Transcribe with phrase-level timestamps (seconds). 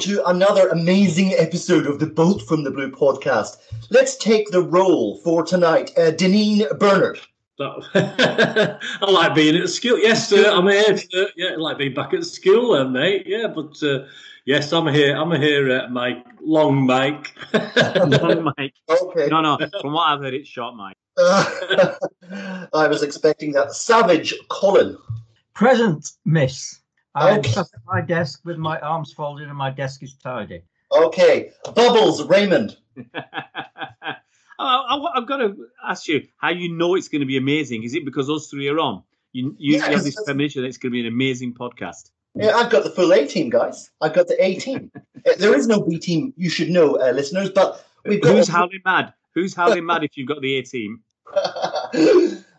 [0.00, 3.58] to another amazing episode of the Bolt from the Blue podcast.
[3.90, 5.90] Let's take the role for tonight.
[5.96, 7.20] Uh, Deneen Bernard.
[7.60, 9.98] I like being at school.
[9.98, 10.96] Yes, uh, I'm here.
[10.96, 13.26] To, yeah, I like being back at school, uh, mate.
[13.26, 14.06] Yeah, but uh,
[14.46, 15.14] yes, I'm here.
[15.14, 16.24] I'm here, uh, Mike.
[16.40, 17.34] Long Mike.
[17.52, 18.72] Long Mike.
[18.88, 19.26] Okay.
[19.26, 19.58] No, no.
[19.82, 20.96] From what I've heard, it's short Mike.
[21.18, 23.74] I was expecting that.
[23.74, 24.96] Savage Colin.
[25.52, 26.79] Present, miss.
[27.14, 27.60] I'm Okay.
[27.60, 30.62] at my desk with my arms folded and my desk is tidy.
[30.92, 31.52] Okay.
[31.74, 32.76] Bubbles Raymond.
[33.14, 34.16] I,
[34.58, 35.56] I, have got to
[35.86, 37.82] ask you how you know it's going to be amazing.
[37.82, 39.02] Is it because us three are on?
[39.32, 42.10] You, you, you have this premonition that it's going to be an amazing podcast.
[42.34, 43.90] Yeah, I've got the full A team, guys.
[44.00, 44.90] I've got the A team.
[45.28, 48.34] Uh, there is no B team, you should know, uh, listeners, but we've got.
[48.34, 49.12] Who's howling mad?
[49.34, 51.02] Who's howling mad if you've got the A team?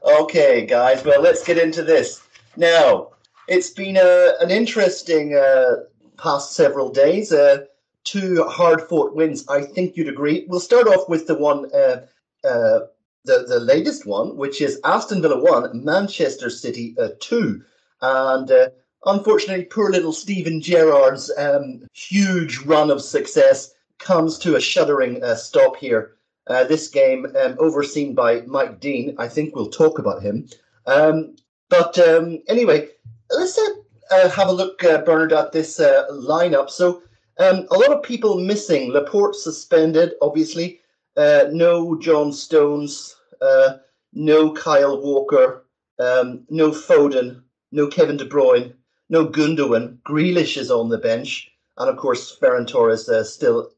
[0.05, 1.03] okay, guys.
[1.03, 2.21] Well, let's get into this.
[2.55, 3.13] Now,
[3.51, 5.83] it's been a, an interesting uh,
[6.17, 7.33] past several days.
[7.33, 7.65] Uh,
[8.05, 10.45] two hard fought wins, I think you'd agree.
[10.47, 12.05] We'll start off with the one, uh,
[12.45, 12.79] uh,
[13.25, 17.61] the, the latest one, which is Aston Villa 1, Manchester City uh, 2.
[18.01, 18.69] And uh,
[19.05, 25.75] unfortunately, poor little Steven Gerrard's um, huge run of success comes to a shuddering stop
[25.75, 26.15] here.
[26.47, 29.15] This game um, overseen by Mike Dean.
[29.17, 30.47] I think we'll talk about him.
[30.85, 31.35] Um,
[31.69, 32.89] but um, anyway,
[33.31, 33.69] let's uh,
[34.11, 36.69] uh, have a look, uh, Bernard, at this uh, lineup.
[36.69, 37.01] So
[37.39, 38.91] um, a lot of people missing.
[38.91, 40.79] Laporte suspended, obviously.
[41.17, 43.15] Uh, no John Stones.
[43.41, 43.77] Uh,
[44.13, 45.65] no Kyle Walker.
[45.99, 47.41] Um, no Foden.
[47.71, 48.73] No Kevin De Bruyne.
[49.09, 49.97] No Gundogan.
[50.03, 53.69] Grealish is on the bench, and of course Ferran Torres still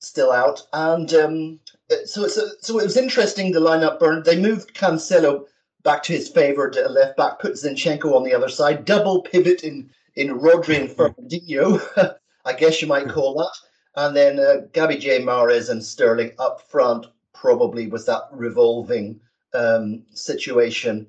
[0.00, 0.62] still out.
[0.72, 1.60] And um,
[2.04, 3.98] so, so, so it was interesting the lineup.
[3.98, 4.24] Bernard.
[4.24, 5.46] They moved Cancelo
[5.88, 9.64] back to his favoured uh, left back, put Zinchenko on the other side, double pivot
[9.64, 13.56] in in Rodri and Fernandinho, I guess you might call that,
[13.96, 15.22] and then uh, Gabby J.
[15.22, 19.18] Mahrez and Sterling up front, probably was that revolving
[19.54, 21.06] um, situation.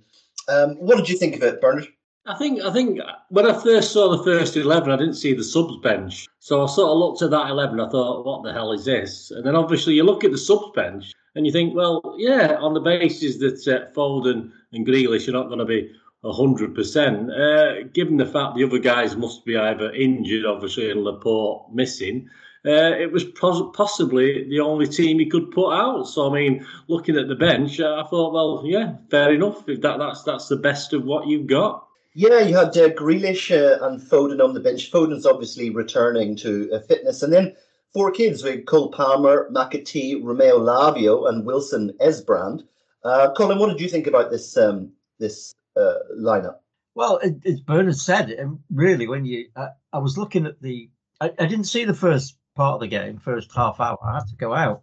[0.48, 1.88] Um, what did you think of it, Bernard?
[2.30, 5.44] I think I think when I first saw the first eleven, I didn't see the
[5.44, 7.80] subs bench, so I sort of looked at that eleven.
[7.80, 10.72] I thought, "What the hell is this?" And then obviously you look at the subs
[10.76, 15.32] bench and you think, "Well, yeah, on the basis that uh, Foden and Grealish are
[15.32, 15.92] not going to be
[16.24, 21.04] hundred percent, uh, given the fact the other guys must be either injured, obviously, and
[21.04, 22.30] Laporte missing."
[22.64, 26.04] Uh, it was pos- possibly the only team he could put out.
[26.04, 29.68] So I mean, looking at the bench, uh, I thought, well, yeah, fair enough.
[29.68, 31.89] If that, that's that's the best of what you've got.
[32.14, 34.92] Yeah, you had uh, Grealish uh, and Foden on the bench.
[34.92, 37.22] Foden's obviously returning to uh, fitness.
[37.22, 37.56] And then
[37.94, 42.64] four kids with Cole Palmer, McAtee, Romeo Lavia, and Wilson Esbrand.
[43.04, 46.58] Uh, Colin, what did you think about this um, this uh, lineup?
[46.96, 50.90] Well, as Bernard said, um, really, when you, I was looking at the,
[51.22, 53.98] I, I didn't see the first part of the game, first half hour.
[54.04, 54.82] I had to go out,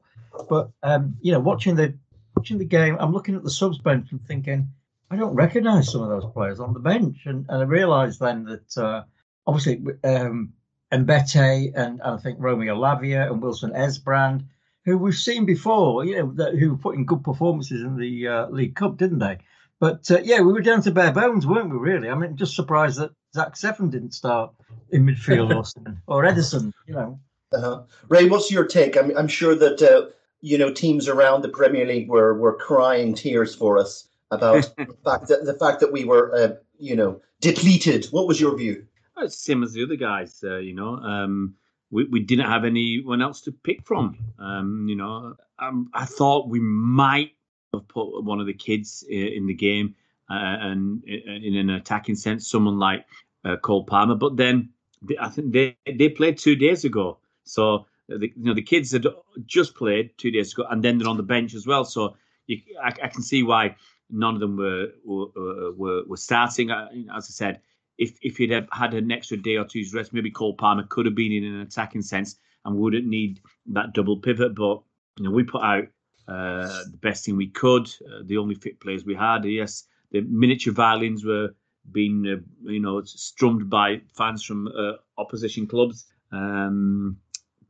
[0.49, 1.95] but um, you know, watching the
[2.35, 4.69] watching the game, I'm looking at the subs bench and thinking,
[5.11, 8.45] I don't recognise some of those players on the bench, and, and I realised then
[8.45, 9.05] that uh,
[9.47, 10.53] obviously um,
[10.93, 14.45] Mbete and, and I think Romeo Lavia and Wilson Esbrand,
[14.85, 18.47] who we've seen before, you know, that, who put in good performances in the uh,
[18.49, 19.39] League Cup, didn't they?
[19.79, 21.77] But uh, yeah, we were down to bare bones, weren't we?
[21.77, 22.09] Really?
[22.09, 24.53] I mean, just surprised that Zack Steffen didn't start
[24.91, 25.65] in midfield or
[26.07, 26.73] or Ederson.
[26.87, 27.21] You know,
[27.53, 27.83] Uh-huh.
[28.09, 28.97] Ray, what's your take?
[28.97, 30.07] I'm, I'm sure that uh,
[30.41, 34.97] you know teams around the Premier League were were crying tears for us about the
[35.05, 38.07] fact that the fact that we were uh, you know depleted.
[38.07, 38.87] What was your view?
[39.17, 40.97] Well, same as the other guys, uh, you know.
[40.97, 41.55] Um,
[41.91, 44.19] we, we didn't have anyone else to pick from.
[44.39, 47.33] Um, you know, um, I thought we might
[47.73, 49.95] have put one of the kids in the game
[50.31, 53.07] uh, and in an attacking sense, someone like
[53.45, 54.17] uh, Cole Palmer.
[54.17, 54.71] But then
[55.21, 59.07] I think they they played two days ago, so the, you know the kids had
[59.45, 61.85] just played two days ago, and then they're on the bench as well.
[61.85, 63.77] So you, I, I can see why
[64.11, 66.71] none of them were were were, were starting.
[66.71, 67.61] Uh, As I said,
[67.99, 71.07] if if he'd have had an extra day or two's rest, maybe Cole Palmer could
[71.07, 74.55] have been in an attacking sense and wouldn't need that double pivot.
[74.55, 74.83] But
[75.19, 75.85] you know, we put out
[76.29, 77.89] uh, the best thing we could.
[78.07, 79.45] Uh, the only fit players we had.
[79.45, 81.55] Yes, the miniature violins were
[81.93, 86.07] being uh, you know strummed by fans from uh, opposition clubs.
[86.33, 87.19] Um,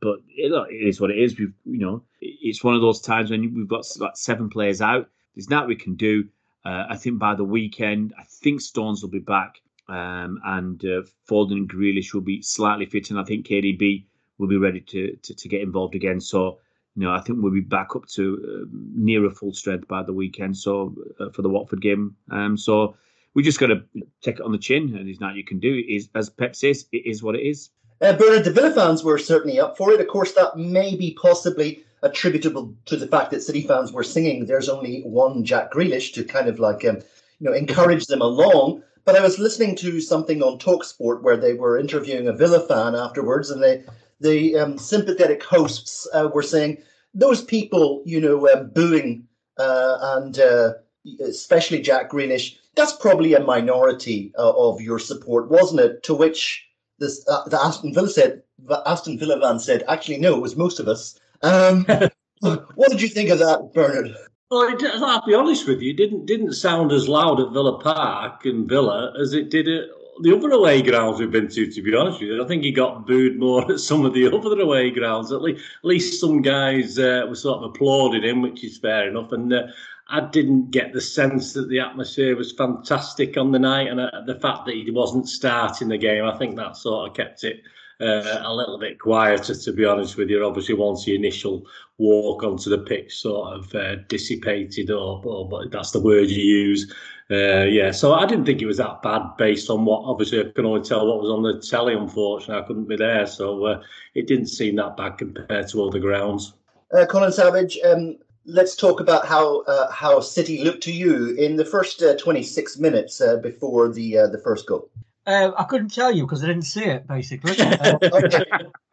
[0.01, 1.37] but it, it is what it is.
[1.37, 5.09] We've you know it's one of those times when we've got like seven players out.
[5.37, 6.27] There's that we can do.
[6.65, 11.03] Uh, I think by the weekend, I think Stones will be back, um, and uh,
[11.29, 14.05] Foden and Grealish will be slightly fit, and I think KDB
[14.39, 16.19] will be ready to, to, to get involved again.
[16.19, 16.57] So,
[16.95, 20.11] you know, I think we'll be back up to uh, nearer full strength by the
[20.11, 20.57] weekend.
[20.57, 22.97] So uh, for the Watford game, um, so
[23.35, 23.83] we just got to
[24.23, 25.71] take it on the chin, and there's nothing you can do.
[25.71, 27.69] It is as Pep says, it is what it is.
[27.99, 29.99] Uh, Bernard, the Villa fans were certainly up for it.
[29.99, 34.45] Of course, that may be possibly attributable to the fact that City fans were singing
[34.45, 36.97] "There's only one Jack Grealish" to kind of like um,
[37.39, 38.83] you know encourage them along.
[39.03, 42.93] But I was listening to something on Talksport where they were interviewing a Villa fan
[42.93, 43.83] afterwards, and they
[44.19, 46.77] the um, sympathetic hosts uh, were saying
[47.13, 49.27] those people, you know, uh, booing
[49.57, 50.73] uh, and uh,
[51.21, 56.03] especially Jack Grealish, that's probably a minority uh, of your support, wasn't it?
[56.03, 56.67] To which
[56.99, 60.55] this uh, the Aston Villa said, the Aston Villa fan said, actually, no, it was
[60.55, 61.19] most of us.
[61.41, 61.85] Um,
[62.39, 64.15] what did you think of that, Bernard?
[64.49, 67.79] Well, it, I'll be honest with you, it didn't didn't sound as loud at Villa
[67.79, 69.89] Park and Villa as it did at
[70.21, 71.71] the other away grounds we've been to.
[71.71, 74.27] To be honest with you, I think he got booed more at some of the
[74.27, 75.31] other away grounds.
[75.31, 79.09] At least, at least some guys uh, were sort of applauding him, which is fair
[79.09, 79.31] enough.
[79.31, 79.63] And uh,
[80.09, 84.21] I didn't get the sense that the atmosphere was fantastic on the night, and uh,
[84.25, 87.61] the fact that he wasn't starting the game, I think that sort of kept it
[87.99, 90.45] uh, a little bit quieter, to be honest with you.
[90.45, 91.65] Obviously, once the initial
[91.97, 96.93] walk onto the pitch sort of uh, dissipated, or, or that's the word you use.
[97.29, 100.49] Uh, yeah, so I didn't think it was that bad based on what obviously I
[100.55, 101.93] can only tell what was on the telly.
[101.93, 103.83] Unfortunately, I couldn't be there, so uh,
[104.15, 106.53] it didn't seem that bad compared to other grounds.
[106.93, 108.15] Uh, Colin Savage, um,
[108.47, 112.79] let's talk about how uh, how City looked to you in the first uh, 26
[112.79, 114.89] minutes uh, before the uh, the first goal.
[115.27, 117.55] Uh, I couldn't tell you because I didn't see it, basically.
[117.79, 118.43] Uh, Okay.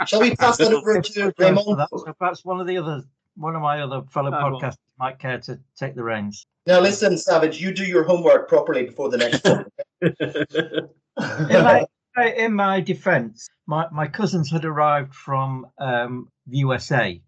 [0.07, 1.79] Shall we pass that over to too Raymond?
[1.79, 3.05] that, so perhaps one of the other,
[3.37, 4.61] one of my other fellow Ah, well.
[4.61, 6.45] podcasters might care to take the reins.
[6.67, 9.67] Now listen, Savage, you do your homework properly before the next one.
[11.49, 11.87] In my,
[12.37, 17.21] in my defence, my, my cousins had arrived from um, the USA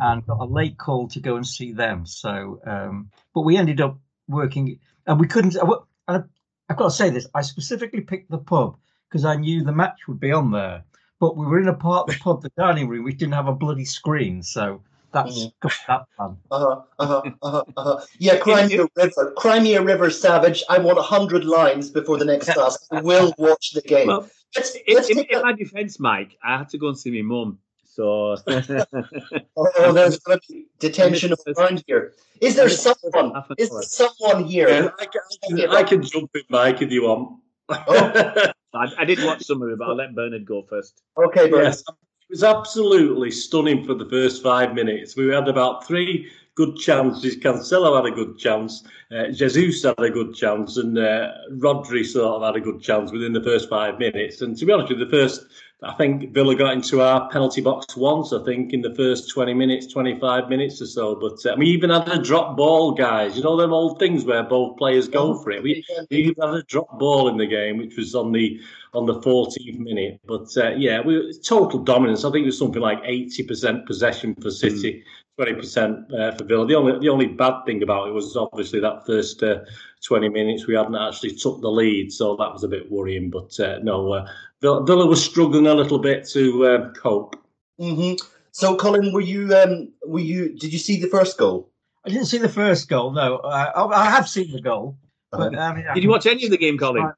[0.00, 2.06] and got a late call to go and see them.
[2.06, 5.54] So, um, but we ended up working, and we couldn't.
[5.56, 5.72] And
[6.08, 6.22] I-
[6.68, 8.76] I've got to say this: I specifically picked the pub
[9.08, 10.84] because I knew the match would be on there.
[11.18, 13.48] But we were in a part of the pub, the dining room, which didn't have
[13.48, 14.80] a bloody screen, so
[15.12, 16.36] that's got that fun.
[16.50, 18.06] Uh-huh, uh-huh, uh-huh, uh-huh.
[18.18, 19.32] Yeah, Crimea River.
[19.36, 20.62] Crimea River Savage.
[20.70, 22.86] I want a hundred lines before the next task.
[22.90, 24.06] I will watch the game.
[24.06, 26.98] Well, let's, in, let's in, in a- my defence, Mike, I had to go and
[26.98, 27.58] see my mum.
[28.00, 28.34] So
[29.56, 32.14] oh, there's going to be detention around here.
[32.40, 33.44] Is there someone?
[33.58, 34.70] Is there someone here?
[34.70, 37.40] Yeah, I, can, I can jump in, Mike, if you want.
[37.68, 38.52] Oh.
[38.74, 41.02] I, I did watch some of it, but I'll let Bernard go first.
[41.18, 41.64] Okay, Bert.
[41.64, 41.94] Yes, it
[42.30, 45.14] was absolutely stunning for the first five minutes.
[45.14, 47.36] We had about three good chances.
[47.36, 48.82] Cancelo had a good chance.
[49.10, 53.12] Uh, Jesus had a good chance, and uh, Rodri sort of had a good chance
[53.12, 54.40] within the first five minutes.
[54.40, 55.44] And to be honest with you, the first,
[55.82, 58.34] I think Villa got into our penalty box once.
[58.34, 61.14] I think in the first twenty minutes, twenty-five minutes or so.
[61.14, 63.36] But uh, we even had a drop ball, guys.
[63.36, 65.62] You know them old things where both players go for it.
[65.62, 68.60] We we even had a drop ball in the game, which was on the
[68.92, 70.20] on the 14th minute.
[70.26, 72.24] But uh, yeah, we total dominance.
[72.24, 75.04] I think it was something like 80% possession for City,
[75.38, 76.66] 20% uh, for Villa.
[76.66, 79.60] The only the only bad thing about it was obviously that first uh,
[80.04, 83.30] 20 minutes we hadn't actually took the lead, so that was a bit worrying.
[83.30, 84.28] But uh, no, uh,
[84.60, 87.36] Villa, Villa was struggling a little bit to uh, cope.
[87.78, 88.14] hmm
[88.52, 89.54] So, Colin, were you?
[89.54, 90.56] Um, were you?
[90.58, 91.70] Did you see the first goal?
[92.04, 93.12] I didn't see the first goal.
[93.12, 94.96] No, I, I I have seen the goal.
[95.30, 97.12] But, I mean, Did you watch any of the game, Colin?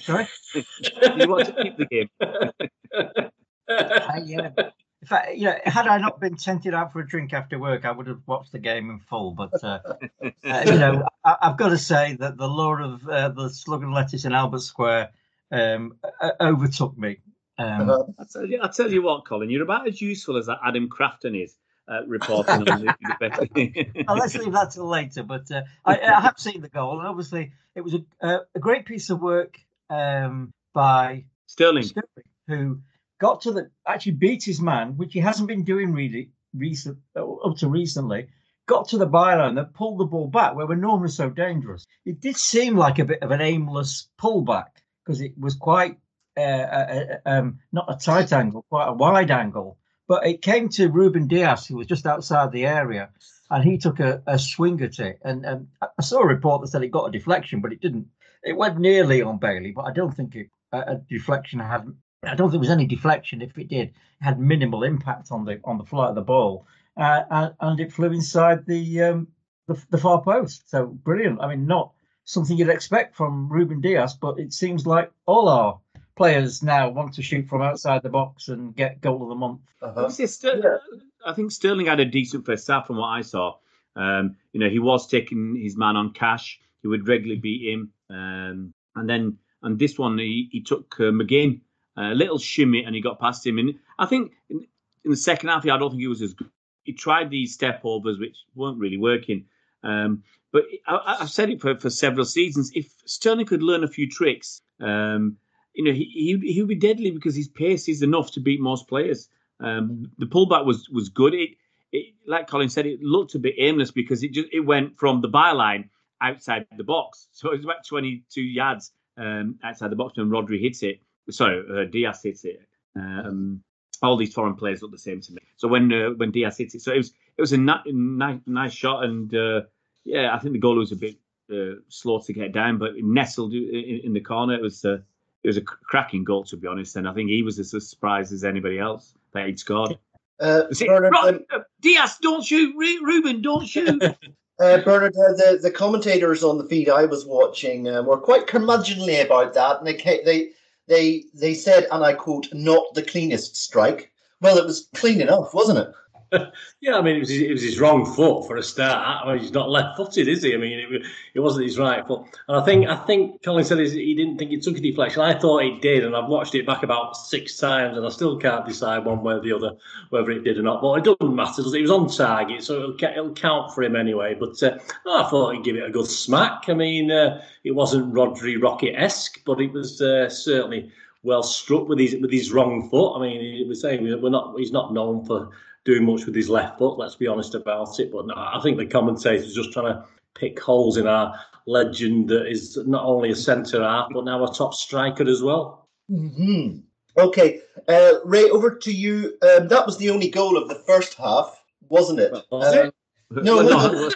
[0.00, 0.26] Sorry.
[0.52, 2.08] Did you watch any of the game?
[3.68, 4.70] I, uh,
[5.02, 7.84] if I, you know, had I not been tempted out for a drink after work,
[7.84, 9.32] I would have watched the game in full.
[9.32, 9.80] But uh,
[10.22, 13.82] uh, you know, I, I've got to say that the lure of uh, the slug
[13.82, 15.10] and lettuce in Albert Square
[15.50, 17.18] um, uh, overtook me.
[17.58, 18.04] Um, Uh-huh.
[18.18, 20.88] I tell you, I tell you what, Colin, you're about as useful as that Adam
[20.88, 21.56] Crafton is
[21.88, 25.24] uh, reporting on the, the Well, let's leave that till later.
[25.24, 28.60] But uh, I, I have seen the goal, and obviously it was a, uh, a
[28.60, 29.58] great piece of work
[29.90, 31.82] um, by Sterling.
[31.82, 32.06] Sterling,
[32.46, 32.80] who
[33.22, 37.56] got to the actually beat his man, which he hasn't been doing really recent up
[37.56, 38.26] to recently.
[38.66, 41.86] Got to the byline that pulled the ball back where we're normally so dangerous.
[42.04, 44.70] It did seem like a bit of an aimless pullback
[45.04, 45.98] because it was quite
[46.36, 49.78] uh, uh, uh, um, not a tight angle, quite a wide angle.
[50.08, 53.10] But it came to Ruben Dias, who was just outside the area,
[53.50, 55.20] and he took a, a swing at it.
[55.22, 58.08] And, and I saw a report that said it got a deflection, but it didn't.
[58.42, 61.86] It went nearly on Bailey, but I don't think it, a, a deflection had.
[62.24, 63.42] I don't think there was any deflection.
[63.42, 66.66] If it did, it had minimal impact on the on the flight of the ball,
[66.96, 69.28] uh, and, and it flew inside the, um,
[69.66, 70.70] the the far post.
[70.70, 71.40] So brilliant.
[71.40, 71.92] I mean, not
[72.24, 75.80] something you'd expect from Ruben Dias, but it seems like all our
[76.14, 79.60] players now want to shoot from outside the box and get goal of the month.
[79.80, 80.02] Uh-huh.
[80.02, 80.80] Obviously, Ster-
[81.26, 83.56] I think Sterling had a decent first half from what I saw.
[83.96, 86.60] Um, you know, he was taking his man on cash.
[86.82, 87.92] He would regularly beat him.
[88.10, 91.60] Um, and then on this one, he, he took uh, McGinn,
[91.96, 93.58] a little shimmy, and he got past him.
[93.58, 94.66] And I think in,
[95.04, 96.50] in the second half, I don't think he was as good.
[96.84, 99.44] He tried these step overs, which weren't really working.
[99.84, 100.22] Um,
[100.52, 102.72] but I, I've said it for, for several seasons.
[102.74, 105.36] If Sterling could learn a few tricks, um,
[105.74, 108.60] you know, he, he he would be deadly because his pace is enough to beat
[108.60, 109.28] most players.
[109.60, 111.34] Um, the pullback was was good.
[111.34, 111.50] It,
[111.92, 115.20] it, like Colin said, it looked a bit aimless because it just it went from
[115.20, 115.88] the byline
[116.20, 120.60] outside the box, so it was about 22 yards um, outside the box when Rodri
[120.60, 121.00] hits it.
[121.30, 122.60] Sorry, uh, Dias hits it.
[122.96, 123.62] Um,
[124.02, 125.40] all these foreign players look the same to me.
[125.56, 128.40] So when uh, when Dias hits it, so it was it was a ni- nice
[128.46, 129.62] nice shot, and uh,
[130.04, 131.16] yeah, I think the goal was a bit
[131.52, 134.54] uh, slow to get down, but nestled in, in the corner.
[134.54, 134.98] It was uh,
[135.44, 138.32] it was a cracking goal to be honest, and I think he was as surprised
[138.32, 139.98] as anybody else that he'd scored.
[140.40, 142.74] Uh, See, Bernard, Ro- um, uh, Dias, don't shoot!
[142.76, 144.02] Ru- Ruben, don't shoot!
[144.02, 148.48] Uh, Bernard, uh, the, the commentators on the feed I was watching uh, were quite
[148.48, 150.50] curmudgeonly about that, and they they
[150.88, 154.10] they they said, and I quote, "not the cleanest strike."
[154.40, 155.88] Well, it was clean enough, wasn't it?
[156.80, 159.24] Yeah, I mean, it was, his, it was his wrong foot for a start.
[159.24, 160.52] I mean, he's not left-footed, is he?
[160.52, 161.02] I mean, it,
[161.34, 162.22] it wasn't his right foot.
[162.48, 165.22] And I think I think Colin said he didn't think it took a deflection.
[165.22, 168.36] I thought it did, and I've watched it back about six times, and I still
[168.36, 169.76] can't decide one way or the other
[170.10, 170.82] whether it did or not.
[170.82, 171.62] But it doesn't matter.
[171.62, 171.78] Does it?
[171.78, 174.34] it was on target, so it'll, it'll count for him anyway.
[174.34, 176.64] But uh, I thought he'd give it a good smack.
[176.66, 180.90] I mean, uh, it wasn't Rodri Rocket-esque, but it was uh, certainly
[181.22, 183.16] well struck with his with his wrong foot.
[183.16, 184.58] I mean, was saying we're not.
[184.58, 185.50] He's not known for
[185.84, 186.98] doing much with his left foot.
[186.98, 188.12] Let's be honest about it.
[188.12, 191.34] But no, I think the commentators are just trying to pick holes in our
[191.66, 195.88] legend that is not only a centre half but now a top striker as well.
[196.08, 196.78] hmm
[197.18, 199.36] Okay, uh, Ray, over to you.
[199.42, 202.32] Um, that was the only goal of the first half, wasn't it?
[202.50, 202.94] Was Uh, it?
[203.44, 204.10] No, Well, no, no,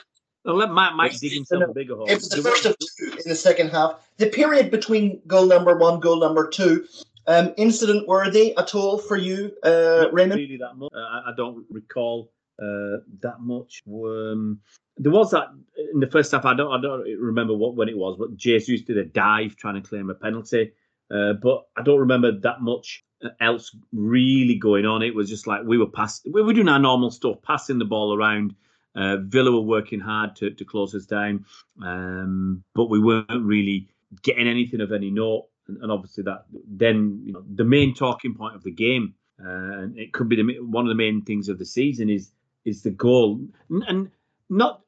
[0.47, 2.07] no, let Mike, Mike dig himself a bigger hole.
[2.09, 4.01] It was the first of two in the second half.
[4.17, 6.87] The period between goal number one, goal number two,
[7.27, 10.41] um, incident worthy at all for you, uh, Raymond?
[10.41, 10.93] really that much.
[10.95, 13.83] Uh, I I don't recall uh, that much.
[13.87, 14.61] Um,
[14.97, 15.49] there was that
[15.93, 16.45] in the first half.
[16.45, 16.73] I don't.
[16.73, 20.11] I don't remember what when it was, but Jesus did a dive trying to claim
[20.11, 20.73] a penalty.
[21.11, 23.05] Uh, but I don't remember that much
[23.41, 25.03] else really going on.
[25.03, 26.23] It was just like we were pass.
[26.31, 28.55] We were doing our normal stuff, passing the ball around.
[28.95, 31.45] Uh, Villa were working hard to, to close us down,
[31.85, 33.89] um, but we weren't really
[34.23, 35.49] getting anything of any note.
[35.69, 39.49] And, and obviously, that then you know the main talking point of the game, uh,
[39.83, 42.31] and it could be the, one of the main things of the season is
[42.65, 44.11] is the goal, N- and
[44.49, 44.83] not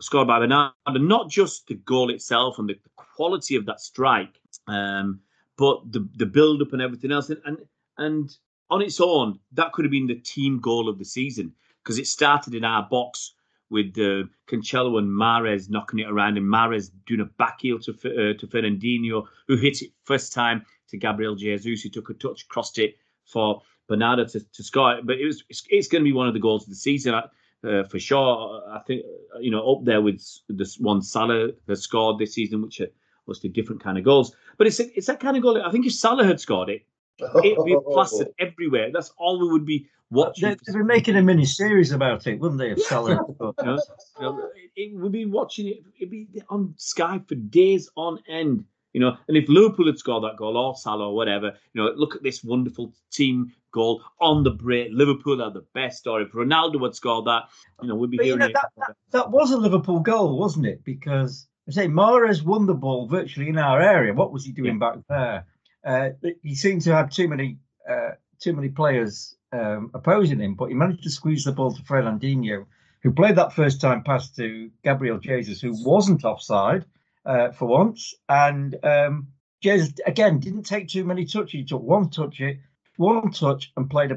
[0.00, 5.20] scored by Bernardo, not just the goal itself and the quality of that strike, um,
[5.56, 7.58] but the the build up and everything else, and, and
[7.98, 8.36] and
[8.70, 12.06] on its own, that could have been the team goal of the season because it
[12.06, 13.32] started in our box
[13.70, 17.92] with uh, Cancelo and Mahrez knocking it around, and Mahrez doing a back heel to
[17.92, 22.48] uh, to Fernandinho, who hit it first time to Gabriel Jesus, who took a touch,
[22.48, 25.00] crossed it for Bernardo to, to score.
[25.02, 27.14] But it was it's, it's going to be one of the goals of the season
[27.14, 28.62] uh, for sure.
[28.70, 32.62] I think uh, you know up there with this one Salah has scored this season,
[32.62, 32.88] which are
[33.26, 34.34] mostly different kind of goals.
[34.56, 35.62] But it's a, it's that kind of goal.
[35.62, 36.86] I think if Salah had scored it,
[37.20, 38.90] it'd be plastered everywhere.
[38.92, 40.48] That's all we would be watching.
[40.50, 42.70] They, they'd be making a mini series about it, wouldn't they?
[42.70, 43.54] If Salah, You know,
[44.18, 45.78] you know, it, it would be watching it.
[45.98, 48.64] It'd be on Sky for days on end.
[48.94, 51.92] You know, and if Liverpool had scored that goal or Salah or whatever, you know,
[51.94, 54.88] look at this wonderful team goal on the break.
[54.92, 56.06] Liverpool are the best.
[56.06, 57.44] Or if Ronaldo had scored that,
[57.82, 58.54] you know, we'd be But you hearing know, it.
[58.54, 60.82] that, that, that was a Liverpool goal, wasn't it?
[60.84, 64.14] Because I say Mahrez won the ball virtually in our area.
[64.14, 65.44] What was he doing back there?
[65.84, 66.10] Uh,
[66.42, 67.58] he seemed to have too many
[67.88, 71.82] uh, too many players um, opposing him, but he managed to squeeze the ball to
[71.82, 72.66] Fernandinho,
[73.02, 76.84] who played that first time pass to Gabriel Jesus, who wasn't offside
[77.24, 79.28] uh, for once, and um,
[79.64, 81.52] Jez again didn't take too many touches.
[81.52, 82.40] He took one touch,
[82.96, 84.12] one touch, and played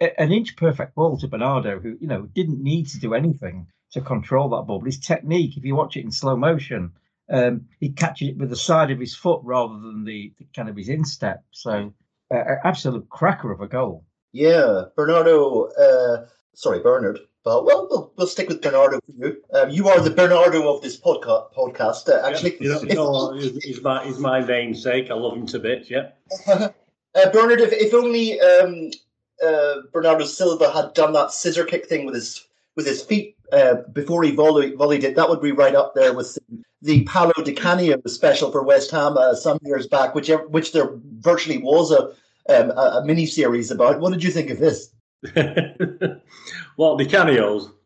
[0.00, 3.66] a- an inch perfect ball to Bernardo, who you know didn't need to do anything
[3.92, 4.78] to control that ball.
[4.78, 6.92] But his technique, if you watch it in slow motion,
[7.30, 10.68] um, he catches it with the side of his foot rather than the, the kind
[10.68, 11.42] of his instep.
[11.50, 11.92] So,
[12.32, 14.04] uh, absolute cracker of a goal.
[14.32, 15.68] Yeah, Bernardo.
[15.70, 17.20] Uh, sorry, Bernard.
[17.44, 19.36] But well, we'll, we'll stick with Bernardo for you.
[19.54, 22.08] Um, you are the Bernardo of this podca- podcast.
[22.08, 25.10] Uh, actually, you know, you know, he's, he's my he's my namesake.
[25.10, 25.88] I love him to bits.
[25.88, 26.10] Yeah.
[26.48, 26.70] uh,
[27.32, 28.90] Bernard, if, if only um,
[29.44, 33.76] uh, Bernardo Silva had done that scissor kick thing with his with his feet uh,
[33.92, 36.36] before he volley, volleyed it, that would be right up there with
[36.86, 40.90] the Paolo Di Canio special for West Ham uh, some years back, which which there
[41.18, 42.08] virtually was a
[42.48, 44.00] um, a, a mini series about.
[44.00, 44.90] What did you think of this?
[46.76, 47.70] well, Di Canio's.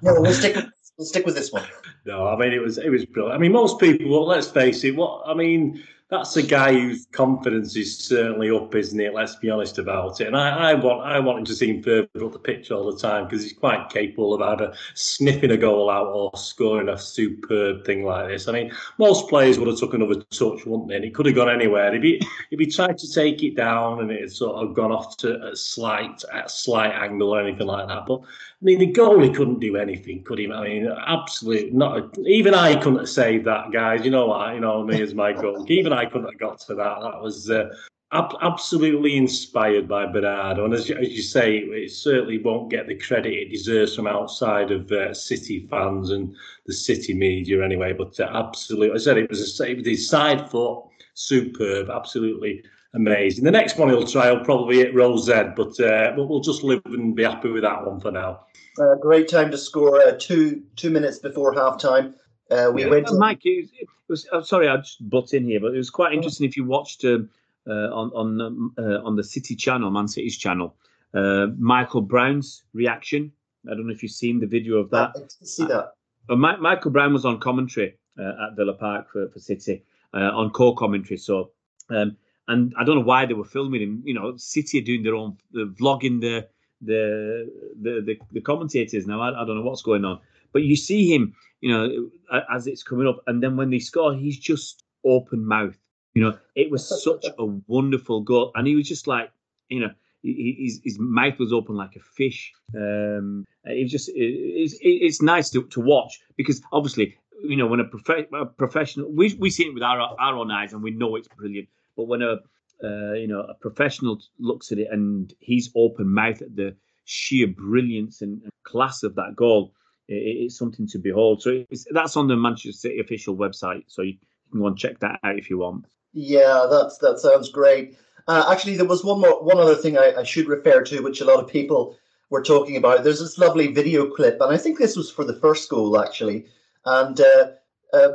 [0.00, 1.64] No, we'll stick with, we'll stick with this one.
[2.04, 3.34] No, I mean it was it was brilliant.
[3.34, 4.94] I mean most people, well, let's face it.
[4.94, 9.12] What I mean, that's a guy whose confidence is certainly up, isn't it?
[9.12, 10.28] Let's be honest about it.
[10.28, 12.98] And I, I want I want him to seem further up the pitch all the
[12.98, 17.84] time because he's quite capable of either sniffing a goal out or scoring a superb
[17.84, 18.48] thing like this.
[18.48, 20.96] I mean, most players would have took another touch, wouldn't they?
[20.96, 21.94] And it could have gone anywhere.
[21.94, 24.92] If he if he tried to take it down and it had sort of gone
[24.92, 28.22] off to a slight a slight angle or anything like that, but.
[28.60, 30.50] I mean, the goalie couldn't do anything, could he?
[30.50, 32.18] I mean, absolutely not.
[32.26, 34.04] Even I couldn't have saved that, guys.
[34.04, 34.52] You know what?
[34.52, 35.64] You know me as my goal.
[35.70, 37.00] Even I couldn't have got to that.
[37.02, 37.68] That was uh,
[38.12, 40.64] ab- absolutely inspired by Bernardo.
[40.64, 44.06] And as you, as you say, it certainly won't get the credit it deserves from
[44.06, 46.34] outside of uh, City fans and
[46.66, 47.92] the City media, anyway.
[47.92, 50.84] But uh, absolutely, I said it was a, his side foot,
[51.14, 52.62] superb, absolutely
[52.94, 53.44] amazing.
[53.44, 56.80] The next one he'll try will probably hit Rose Ed, but uh, we'll just live
[56.86, 58.46] and be happy with that one for now.
[58.80, 62.14] Uh, great time to score uh, two two minutes before half time.
[62.50, 63.08] Uh, we Yeah, went.
[63.08, 65.78] uh, Mike, it was, it was I'm sorry, I just butt in here, but it
[65.78, 67.28] was quite interesting if you watched um,
[67.66, 70.74] uh, on on um, uh, on the City channel, Man City's channel,
[71.14, 73.32] uh, Michael Brown's reaction.
[73.70, 75.10] I don't know if you've seen the video of that.
[75.14, 75.94] I didn't see that.
[76.28, 79.82] Michael Brown was on commentary uh, at Villa Park for, for City
[80.14, 81.16] uh, on core commentary.
[81.18, 81.50] So,
[81.90, 82.16] um,
[82.48, 84.02] and I don't know why they were filming him.
[84.04, 86.46] You know, City are doing their own vlogging the
[86.80, 87.50] the
[87.82, 89.20] the the, the commentators now.
[89.20, 90.20] I, I don't know what's going on,
[90.52, 92.10] but you see him, you know,
[92.52, 95.76] as it's coming up, and then when they score, he's just open mouth.
[96.14, 99.30] You know, it was such a wonderful goal, and he was just like,
[99.68, 99.90] you know,
[100.22, 102.52] his his mouth was open like a fish.
[102.74, 107.66] Um, it was just it, it's it's nice to, to watch because obviously you know
[107.66, 110.82] when a, prof- a professional we we see it with our our own eyes and
[110.82, 112.36] we know it's brilliant, but when a
[112.82, 117.46] uh, you know a professional looks at it and he's open mouth at the sheer
[117.46, 119.72] brilliance and, and class of that goal,
[120.08, 121.42] it's something to behold.
[121.42, 124.14] So it's, that's on the Manchester City official website, so you
[124.50, 125.86] can go and check that out if you want.
[126.12, 127.96] Yeah, that's that sounds great.
[128.26, 131.20] Uh, actually, there was one more, one other thing I, I should refer to, which
[131.20, 131.96] a lot of people
[132.30, 133.04] were talking about.
[133.04, 136.46] There's this lovely video clip, and I think this was for the first goal actually.
[136.84, 137.50] And uh,
[137.92, 138.08] uh,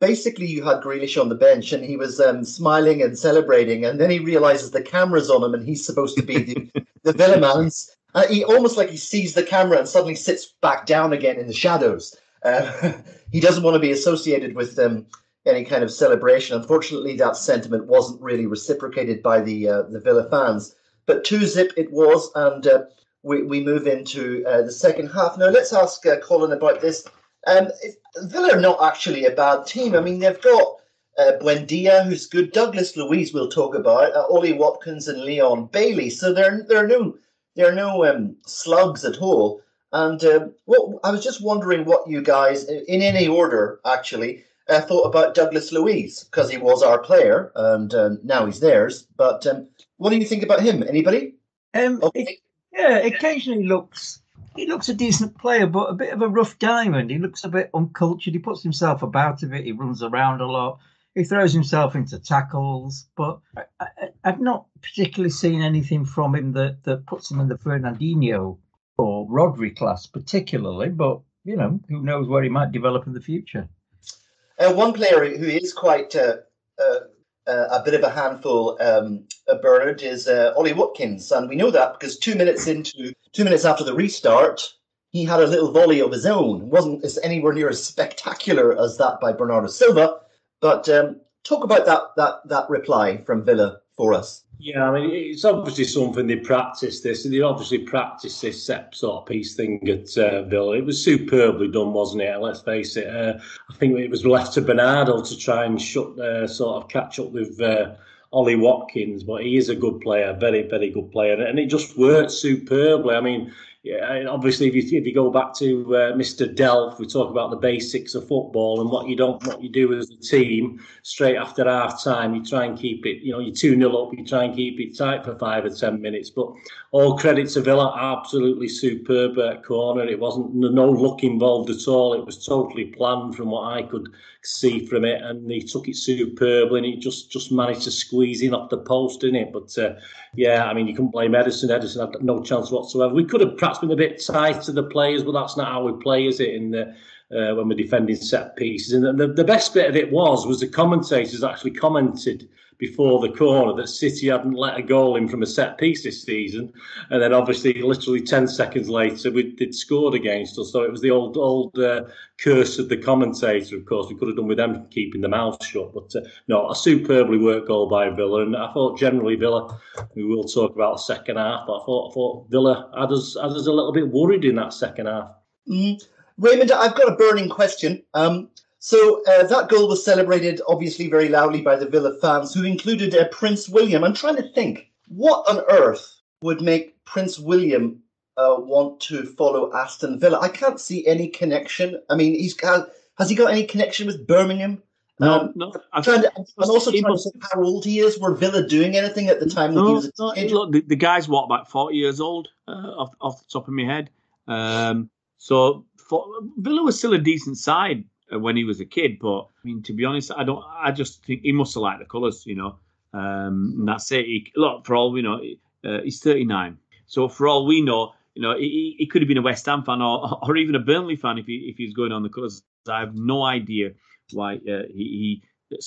[0.00, 4.00] basically, you had Grealish on the bench, and he was um, smiling and celebrating, and
[4.00, 7.38] then he realizes the camera's on him, and he's supposed to be the, the Villa
[7.38, 7.90] man's.
[8.14, 11.46] Uh, he almost like he sees the camera and suddenly sits back down again in
[11.46, 12.16] the shadows.
[12.44, 12.92] Uh,
[13.32, 15.06] he doesn't want to be associated with um,
[15.46, 16.56] any kind of celebration.
[16.56, 20.74] Unfortunately, that sentiment wasn't really reciprocated by the uh, the Villa fans.
[21.06, 22.84] But two zip it was, and uh,
[23.22, 25.38] we we move into uh, the second half.
[25.38, 27.06] Now let's ask uh, Colin about this.
[27.46, 27.68] Um,
[28.24, 29.94] Villa are not actually a bad team.
[29.94, 30.76] I mean, they've got
[31.18, 32.52] uh, Buendia, who's good.
[32.52, 34.14] Douglas Luiz, we'll talk about.
[34.14, 36.10] Uh, Ollie Watkins and Leon Bailey.
[36.10, 37.16] So there there are no
[37.56, 39.62] there are no um, slugs at all.
[39.92, 44.80] And um, what I was just wondering what you guys, in any order, actually, uh,
[44.80, 49.08] thought about Douglas Luiz because he was our player and um, now he's theirs.
[49.16, 50.82] But um, what do you think about him?
[50.82, 51.34] Anybody?
[51.74, 52.22] Um, Okay.
[52.22, 52.38] it-
[52.72, 54.22] yeah, occasionally looks
[54.54, 57.10] he looks a decent player, but a bit of a rough diamond.
[57.10, 58.32] He looks a bit uncultured.
[58.32, 59.64] He puts himself about a bit.
[59.64, 60.78] He runs around a lot.
[61.14, 63.40] He throws himself into tackles, but
[63.80, 63.86] I,
[64.22, 68.58] I've not particularly seen anything from him that, that puts him in the Fernandinho
[68.96, 70.88] or Rodri class, particularly.
[70.90, 73.68] But you know, who knows where he might develop in the future?
[74.58, 76.36] Uh, one player who is quite uh,
[76.78, 77.00] uh,
[77.46, 81.56] uh, a bit of a handful, um, uh, Bernard, is uh, Ollie Watkins, and we
[81.56, 84.62] know that because two minutes into two minutes after the restart,
[85.10, 86.62] he had a little volley of his own.
[86.62, 90.20] It wasn't anywhere near as spectacular as that by Bernardo Silva,
[90.60, 94.44] but um, talk about that that that reply from Villa for us.
[94.62, 97.24] Yeah, I mean, it's obviously something they practice this.
[97.24, 100.76] and They obviously practice this set sort of piece thing at uh, Villa.
[100.76, 102.38] It was superbly done, wasn't it?
[102.38, 103.06] Let's face it.
[103.06, 106.90] Uh, I think it was left to Bernardo to try and shut, uh, sort of
[106.90, 107.92] catch up with uh,
[108.32, 111.96] Ollie Watkins, but he is a good player, very, very good player, and it just
[111.96, 113.14] worked superbly.
[113.14, 116.46] I mean, yeah, obviously, if you if you go back to uh, Mr.
[116.54, 119.94] Delph, we talk about the basics of football and what you don't what you do
[119.94, 120.78] as a team.
[121.02, 123.22] Straight after half time, you try and keep it.
[123.22, 125.70] You know, you two 0 up, you try and keep it tight for five or
[125.70, 126.28] ten minutes.
[126.28, 126.52] But
[126.90, 130.04] all credit to Villa, absolutely superb corner.
[130.04, 132.12] It wasn't no luck involved at all.
[132.12, 134.10] It was totally planned from what I could
[134.42, 138.42] see from it, and he took it superbly, and he just just managed to squeeze
[138.42, 139.52] in off the post, didn't it?
[139.52, 139.94] But uh,
[140.34, 141.68] yeah, I mean, you couldn't blame Ederson.
[141.68, 143.12] Ederson had no chance whatsoever.
[143.14, 145.84] We could have perhaps been a bit tight to the players, but that's not how
[145.84, 146.54] we play, is it?
[146.54, 146.94] In the
[147.34, 150.60] uh, when we're defending set pieces, and the, the best bit of it was was
[150.60, 152.48] the commentators actually commented
[152.80, 156.22] before the corner that City hadn't let a goal in from a set piece this
[156.22, 156.72] season,
[157.10, 160.72] and then obviously literally ten seconds later we would scored against us.
[160.72, 162.04] So it was the old old uh,
[162.40, 163.76] curse of the commentator.
[163.76, 166.70] Of course, we could have done with them keeping the mouth shut, but uh, no,
[166.70, 169.78] a superbly worked goal by Villa, and I thought generally Villa.
[170.16, 173.36] We will talk about the second half, but I thought I thought Villa had us
[173.40, 175.30] had us a little bit worried in that second half.
[175.68, 176.02] Mm.
[176.40, 178.02] Raymond, I've got a burning question.
[178.14, 178.48] Um,
[178.78, 183.14] so uh, that goal was celebrated, obviously, very loudly by the Villa fans, who included
[183.14, 184.02] uh, Prince William.
[184.02, 188.02] I'm trying to think, what on earth would make Prince William
[188.38, 190.40] uh, want to follow Aston Villa?
[190.40, 192.00] I can't see any connection.
[192.08, 192.86] I mean, he's has,
[193.18, 194.82] has he got any connection with Birmingham?
[195.18, 195.74] No, Um, no.
[195.92, 198.18] I'm, trying to, I'm also trying to think how old he is.
[198.18, 201.28] Were Villa doing anything at the time No, was a no, look, the, the guy's
[201.28, 204.08] what about forty years old uh, off, off the top of my head.
[204.48, 206.26] Um, so for,
[206.58, 209.80] Villa was still a decent side uh, when he was a kid, but I mean,
[209.84, 210.62] to be honest, I don't.
[210.74, 212.78] I just think he must have liked the colours, you know.
[213.14, 214.24] Um, and that's it.
[214.26, 215.40] He, look, for all we know,
[215.84, 216.76] uh, he's thirty nine.
[217.06, 219.84] So for all we know, you know, he, he could have been a West Ham
[219.84, 222.62] fan or, or even a Burnley fan if he if he's going on the colours.
[222.88, 223.90] I have no idea
[224.32, 225.80] why uh, he, he Well,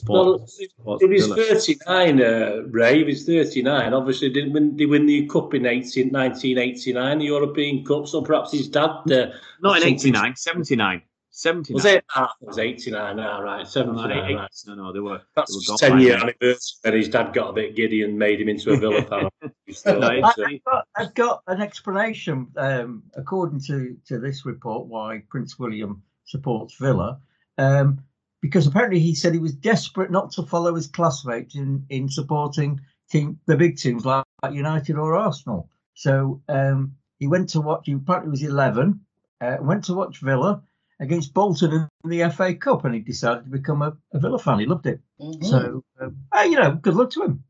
[0.48, 0.60] sports.
[0.80, 1.46] sports If he's Villa.
[1.48, 6.10] 39, uh, Ray, if he's 39, obviously didn't win, they win the cup in 18,
[6.10, 9.12] 1989, the European Cup, so perhaps his dad.
[9.12, 11.02] Uh, Not in 89, 79.
[11.36, 11.74] 79.
[11.74, 12.06] Was it?
[12.16, 14.50] Ah, it was 89, ah, right, 79, no, right.
[14.68, 15.20] no, no, they were.
[15.36, 16.22] That's they were his gone 10 by year then.
[16.22, 19.30] anniversary, and his dad got a bit giddy and made him into a Villa fan.
[19.72, 24.46] So, No, I, it's, I've, got, I've got an explanation, um, according to, to this
[24.46, 27.20] report, why Prince William supports Villa.
[27.58, 28.04] Um,
[28.44, 32.82] because apparently he said he was desperate not to follow his classmates in, in supporting
[33.10, 35.70] team, the big teams like, United or Arsenal.
[35.94, 39.00] So um, he went to watch, he apparently was 11,
[39.40, 40.62] uh, went to watch Villa
[41.00, 44.60] against Bolton in the FA Cup, and he decided to become a, a Villa fan.
[44.60, 45.00] He loved it.
[45.22, 45.46] Mhm.
[45.46, 47.46] So, um, uh, you know, good luck to him.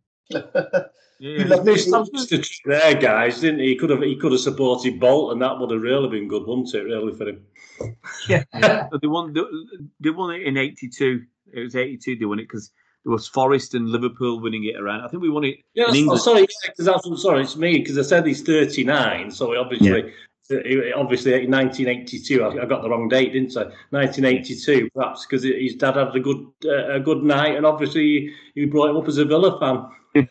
[1.19, 3.69] Yeah, loved He established the trick there, guys, didn't he?
[3.69, 6.45] He could have he could have supported Bolt, and That would have really been good,
[6.45, 6.83] wouldn't it?
[6.83, 7.45] Really for him.
[8.27, 8.43] Yeah.
[8.53, 8.87] yeah.
[8.91, 9.33] So they won.
[9.33, 9.41] They,
[9.99, 11.23] they won it in '82.
[11.53, 12.17] It was '82.
[12.17, 12.71] They won it because
[13.03, 15.01] there was Forest and Liverpool winning it around.
[15.01, 15.57] I think we won it.
[15.73, 16.21] Yeah, In oh, England.
[16.21, 20.13] sorry, because that's I'm sorry, it's me because I said he's 39, so obviously,
[20.95, 23.63] obviously in 1982, I, got the wrong date, didn't I?
[23.89, 28.65] 1982, perhaps because his dad had a good uh, a good night, and obviously he
[28.65, 29.87] brought him up as a Villa fan.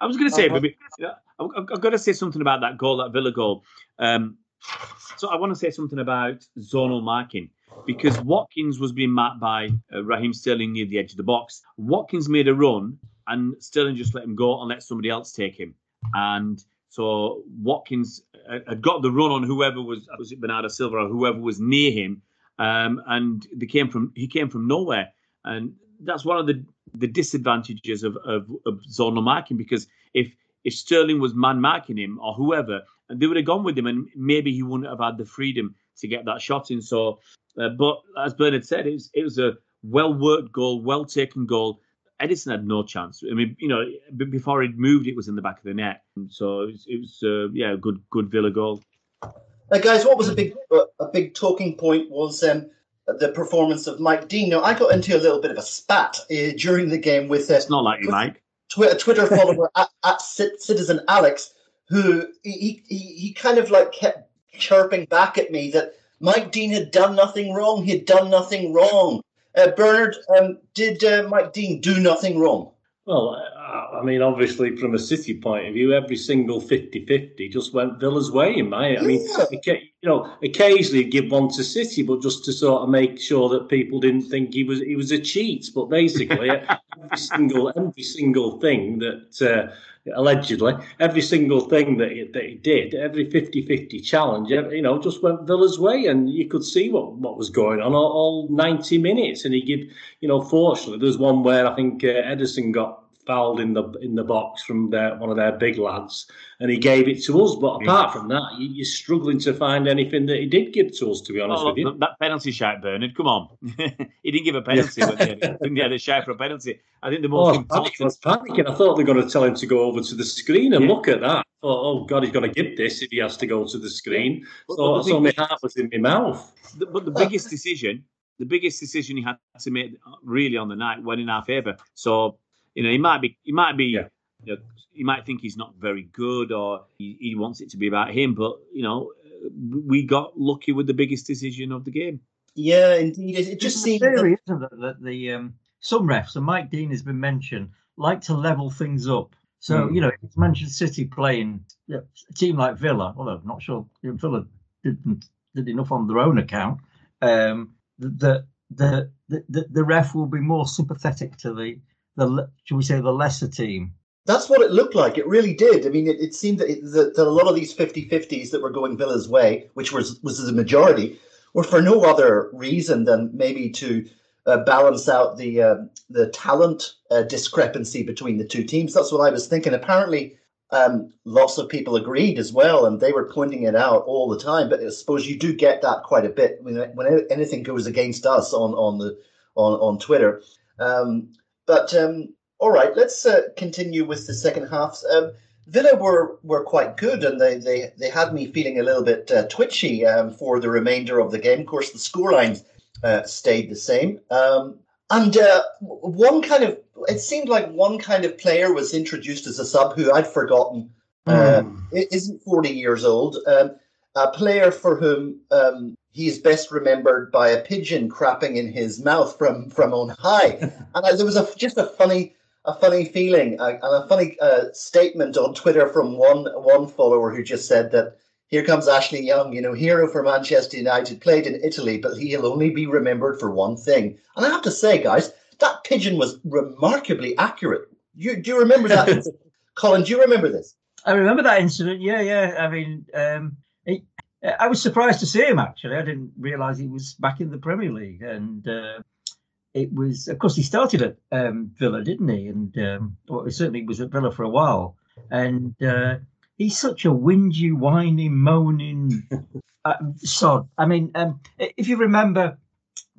[0.00, 0.76] I was going to say, maybe,
[1.38, 3.64] I've, I've got to say something about that goal, that Villa goal.
[3.98, 4.38] Um,
[5.16, 7.50] so I want to say something about zonal marking
[7.86, 11.62] because Watkins was being marked by uh, Raheem Sterling near the edge of the box.
[11.76, 15.58] Watkins made a run and Sterling just let him go and let somebody else take
[15.58, 15.74] him.
[16.14, 16.62] And
[16.96, 21.08] so Watkins uh, had got the run on whoever was was it Bernardo Silva or
[21.08, 22.22] whoever was near him,
[22.58, 25.12] um, and they came from he came from nowhere,
[25.44, 30.32] and that's one of the the disadvantages of, of, of zonal marking because if
[30.64, 32.80] if Sterling was man marking him or whoever,
[33.10, 36.08] they would have gone with him, and maybe he wouldn't have had the freedom to
[36.08, 36.80] get that shot in.
[36.80, 37.20] So,
[37.60, 41.44] uh, but as Bernard said, it was it was a well worked goal, well taken
[41.44, 41.82] goal.
[42.20, 43.22] Ederson had no chance.
[43.30, 43.84] I mean, you know,
[44.30, 46.02] before he'd moved, it was in the back of the net.
[46.28, 48.82] So it was, it was uh, yeah, a good good Villa goal.
[49.22, 52.70] Uh, guys, what was a big uh, a big talking point was um,
[53.06, 54.48] the performance of Mike Dean.
[54.50, 57.50] Now, I got into a little bit of a spat uh, during the game with
[57.50, 58.42] uh, It's not like you, Mike.
[58.70, 61.52] twi- a Twitter follower at, at Citizen Alex,
[61.88, 66.70] who he, he he kind of like kept chirping back at me that Mike Dean
[66.70, 67.84] had done nothing wrong.
[67.84, 69.20] He had done nothing wrong.
[69.56, 72.72] Uh, Bernard, um, did uh, Mike Dean do nothing wrong?
[73.06, 77.72] Well, uh, I mean, obviously, from a City point of view, every single 50-50 just
[77.72, 78.56] went Villa's way.
[78.56, 79.26] In my, I mean,
[79.64, 79.74] Yeah.
[79.74, 83.68] you know, occasionally give one to City, but just to sort of make sure that
[83.68, 85.70] people didn't think he was he was a cheat.
[85.74, 86.50] But basically,
[87.04, 89.72] every single every single thing that uh,
[90.14, 95.22] allegedly every single thing that he, that he did, every 50-50 challenge, you know, just
[95.22, 98.98] went Villa's way, and you could see what what was going on all, all ninety
[98.98, 99.44] minutes.
[99.44, 99.80] And he give,
[100.20, 104.14] you know, fortunately, there's one where I think uh, Ederson got fouled in the in
[104.14, 106.26] the box from their, one of their big lads,
[106.60, 107.56] and he gave it to us.
[107.56, 111.10] But apart from that, you, you're struggling to find anything that he did give to
[111.10, 111.20] us.
[111.22, 113.16] To be honest Oh, with you, that- penalty shout, Bernard.
[113.16, 113.48] Come on,
[114.22, 115.00] he didn't give a penalty.
[115.00, 116.80] but he he had a shout for a penalty.
[117.02, 117.72] I think the Oh, most was, panicking.
[117.72, 118.00] I important.
[118.00, 118.70] was panicking.
[118.70, 120.84] I thought they were going to tell him to go over to the screen and
[120.84, 120.90] Yeah.
[120.92, 121.38] look at that.
[121.38, 123.78] I thought, oh God, he's going to give this if he has to go to
[123.78, 124.46] the screen.
[124.68, 126.52] But- So, but so my heart was in my mouth.
[126.78, 128.04] the- but the biggest decision,
[128.38, 131.44] the biggest decision he had to make uh, really on the night went in our
[131.44, 131.76] favour.
[131.94, 132.38] So
[132.76, 134.08] you know, he might be, he might be, Yeah.
[134.44, 134.62] you know,
[134.92, 138.10] he might think he's not very good or he, he wants it to be about
[138.12, 138.34] him.
[138.34, 139.12] But you know,
[139.86, 142.20] we got lucky with the biggest decision of the game.
[142.54, 143.38] Yeah, indeed.
[143.38, 144.16] It, it just seems a seemed.
[144.16, 148.20] theory, isn't it, that the um, some refs, and Mike Dean has been mentioned, like
[148.22, 149.34] to level things up.
[149.60, 149.94] So Hmm.
[149.94, 151.98] you know, it's Manchester City playing yeah,
[152.30, 154.46] a team like Villa, although I'm not sure if Villa
[154.84, 156.80] didn't did enough on their own account.
[157.22, 161.78] Um, the the the the, the ref will be more sympathetic to the
[162.16, 163.92] the shall we say the lesser team.
[164.26, 165.18] That's what it looked like.
[165.18, 165.86] It really did.
[165.86, 168.60] I mean, it, it seemed that, it, that, that a lot of these 50-50s that
[168.60, 171.18] were going Villa's way, which was was the majority,
[171.54, 174.04] were for no other reason than maybe to
[174.46, 178.94] uh, balance out the um the talent uh, discrepancy between the two teams.
[178.94, 179.74] That's what I was thinking.
[179.74, 180.38] Apparently,
[180.70, 184.38] um, lots of people agreed as well, and they were pointing it out all the
[184.38, 184.68] time.
[184.68, 188.26] But I suppose you do get that quite a bit when, when anything goes against
[188.26, 189.18] us on on the
[189.54, 190.42] on on Twitter.
[190.78, 191.32] Um,
[191.66, 195.00] but um, all right, let's uh, continue with the second half.
[195.10, 195.32] Um,
[195.66, 199.30] Villa were were quite good, and they they, they had me feeling a little bit
[199.30, 201.60] uh, twitchy um, for the remainder of the game.
[201.60, 202.64] Of course, the scorelines
[203.02, 204.78] uh, stayed the same, um,
[205.10, 209.58] and uh, one kind of it seemed like one kind of player was introduced as
[209.58, 210.90] a sub who I'd forgotten
[211.26, 213.36] Uh, isn't forty years old.
[213.48, 213.72] Um,
[214.16, 219.04] a player for whom um, he is best remembered by a pigeon crapping in his
[219.04, 220.58] mouth from from on high,
[220.94, 224.36] and I, there was a just a funny a funny feeling uh, and a funny
[224.40, 228.16] uh, statement on Twitter from one one follower who just said that
[228.48, 232.46] here comes Ashley Young, you know, hero for Manchester United, played in Italy, but he'll
[232.46, 234.16] only be remembered for one thing.
[234.36, 237.88] And I have to say, guys, that pigeon was remarkably accurate.
[238.14, 239.26] You, do you remember that,
[239.74, 240.04] Colin?
[240.04, 240.76] Do you remember this?
[241.04, 242.00] I remember that incident.
[242.00, 242.54] Yeah, yeah.
[242.58, 243.56] I mean, um,
[244.42, 245.58] I was surprised to see him.
[245.58, 249.00] Actually, I didn't realise he was back in the Premier League, and uh,
[249.74, 252.48] it was, of course, he started at um, Villa, didn't he?
[252.48, 254.96] And um, well, he certainly was at Villa for a while.
[255.30, 256.16] And uh,
[256.56, 259.26] he's such a whingy, whining, moaning
[259.84, 260.68] uh, sod.
[260.78, 262.58] I mean, um, if you remember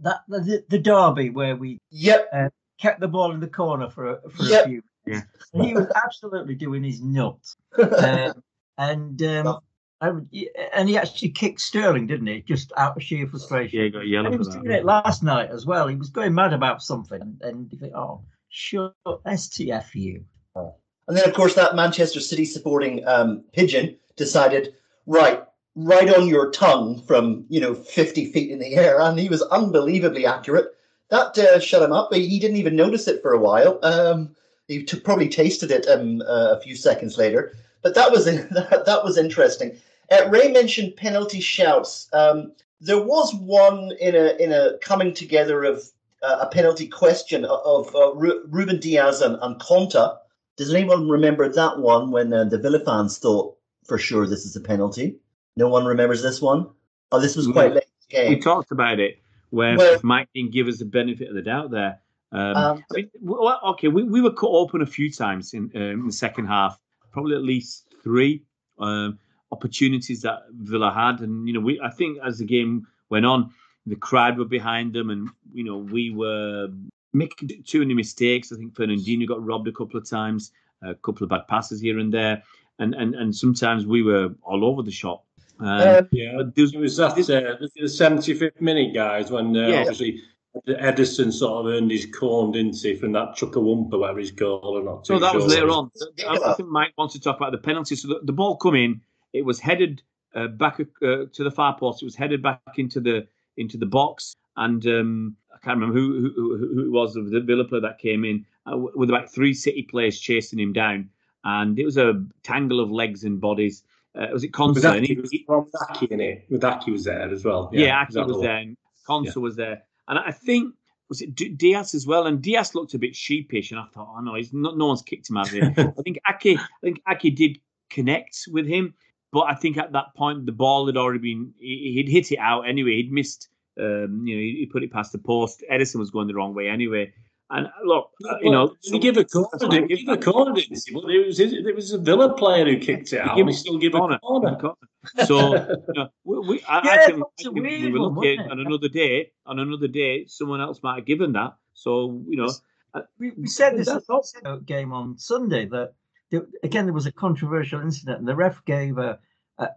[0.01, 2.53] that the, the derby where we Yep.
[2.79, 4.65] kept the ball in the corner for a, for Yep.
[4.65, 4.83] a few.
[5.05, 5.21] Yeah.
[5.53, 7.55] He was absolutely doing his nuts.
[7.77, 8.43] Um,
[8.79, 9.59] and um,
[9.99, 10.29] I would,
[10.73, 12.41] and he actually kicked Sterling, didn't he?
[12.41, 13.79] Just out of sheer frustration.
[13.79, 14.61] Yeah, he got yellow and he was that.
[14.61, 15.87] doing it last night as well.
[15.87, 20.25] He was going mad about something, and you think, oh, sure, STF you.
[21.07, 24.73] And then, of course, that Manchester City supporting um, pigeon decided,
[25.05, 25.43] right,
[25.75, 28.99] right on your tongue from, you know, 50 feet in the air.
[28.99, 30.67] And he was unbelievably accurate.
[31.09, 32.13] That uh, shut him up.
[32.13, 33.79] He didn't even notice it for a while.
[33.83, 34.35] Um,
[34.67, 37.53] he t- probably tasted it um, uh, a few seconds later.
[37.81, 39.77] But that was that, that was interesting.
[40.11, 42.07] Uh, Ray mentioned penalty shouts.
[42.13, 45.83] Um, there was one in a in a coming together of
[46.23, 50.17] uh, a penalty question of uh, Ru- Ruben Dias and, and Konsa.
[50.57, 54.55] Does anyone remember that one when uh, the Villa fans thought for sure this is
[54.55, 55.17] a penalty?
[55.55, 56.67] No one remembers this one.
[57.11, 57.75] Oh, this was quite No.
[57.75, 59.19] late the We talked about it
[59.51, 61.99] where Well- Mike didn't give us the benefit of the doubt there.
[62.31, 65.71] Um, Um, I mean, well, okay, we, we were cut open a few times in,
[65.75, 66.77] um, in the second half,
[67.17, 68.43] probably at least three
[68.77, 69.17] um,
[69.51, 73.49] opportunities that Villa had, and you know, we I think as the game went on,
[73.87, 76.67] the crowd were behind them, and you know, we were
[77.13, 78.51] making too many mistakes.
[78.51, 80.51] I think Fernandinho got robbed a couple of times,
[80.83, 82.43] a couple of bad passes here and there,
[82.77, 85.25] and and and sometimes we were all over the shop.
[85.59, 89.67] Um, uh, Yeah, but there's- it was that uh, the 75th minute, guys, when uh,
[89.69, 89.79] Yeah.
[89.79, 90.21] obviously
[90.67, 94.77] Ederson sort of earned his corn, didn't he, from that Chuckawumpa, whatever he's called.
[94.77, 95.91] I'm not too No, that was later on.
[96.27, 97.95] I, I think Mike wants to talk about the penalty.
[97.95, 99.01] So the, the ball come in,
[99.33, 100.01] it was headed
[100.35, 102.01] uh, back uh, to the far post.
[102.01, 106.31] It was headed back into the into the box, and um, I can't remember who
[106.35, 109.53] who, who it was of the Villa player that came in uh, with about three
[109.53, 111.09] City players chasing him down,
[111.43, 113.83] and it was a tangle of legs and bodies.
[114.15, 114.97] Uh, was it With Konsa?
[114.97, 116.45] Aki, he- was from Aki in it.
[116.49, 117.69] With Aki was there as well.
[117.73, 120.73] yeah, is Aki that the was there, and Konsa was there, and I think
[121.09, 124.13] was it D- Dias as well, and Dias looked a bit sheepish, and I thought,
[124.17, 125.73] oh no, he's not, no one's kicked him out of here.
[125.77, 128.93] I think Aké, I think Aké did connect with him,
[129.31, 132.39] but I think at that point the ball had already been, he, he'd hit it
[132.39, 132.97] out anyway.
[132.97, 135.63] He'd missed, um, you know, he put it past the post.
[135.71, 137.13] Ederson was going the wrong way anyway.
[137.49, 139.87] And uh, look, uh, you know, Did he give a corner?
[139.87, 140.53] Give a corner?
[140.53, 140.93] Didn't he?
[140.93, 143.93] Well, it was it was a Villa player who kicked it out, he still give
[143.93, 144.19] a corner.
[144.19, 144.75] corner.
[145.25, 145.53] So
[145.87, 148.39] you know, we, we, I, I Yeah, think, that's a I think we were it?
[148.51, 149.31] on another day.
[149.45, 151.53] On another day, someone else might have given that.
[151.73, 152.49] So you know,
[153.17, 155.93] We, we said this the game on Sunday that
[156.63, 159.17] again there was a controversial incident and the ref gave a,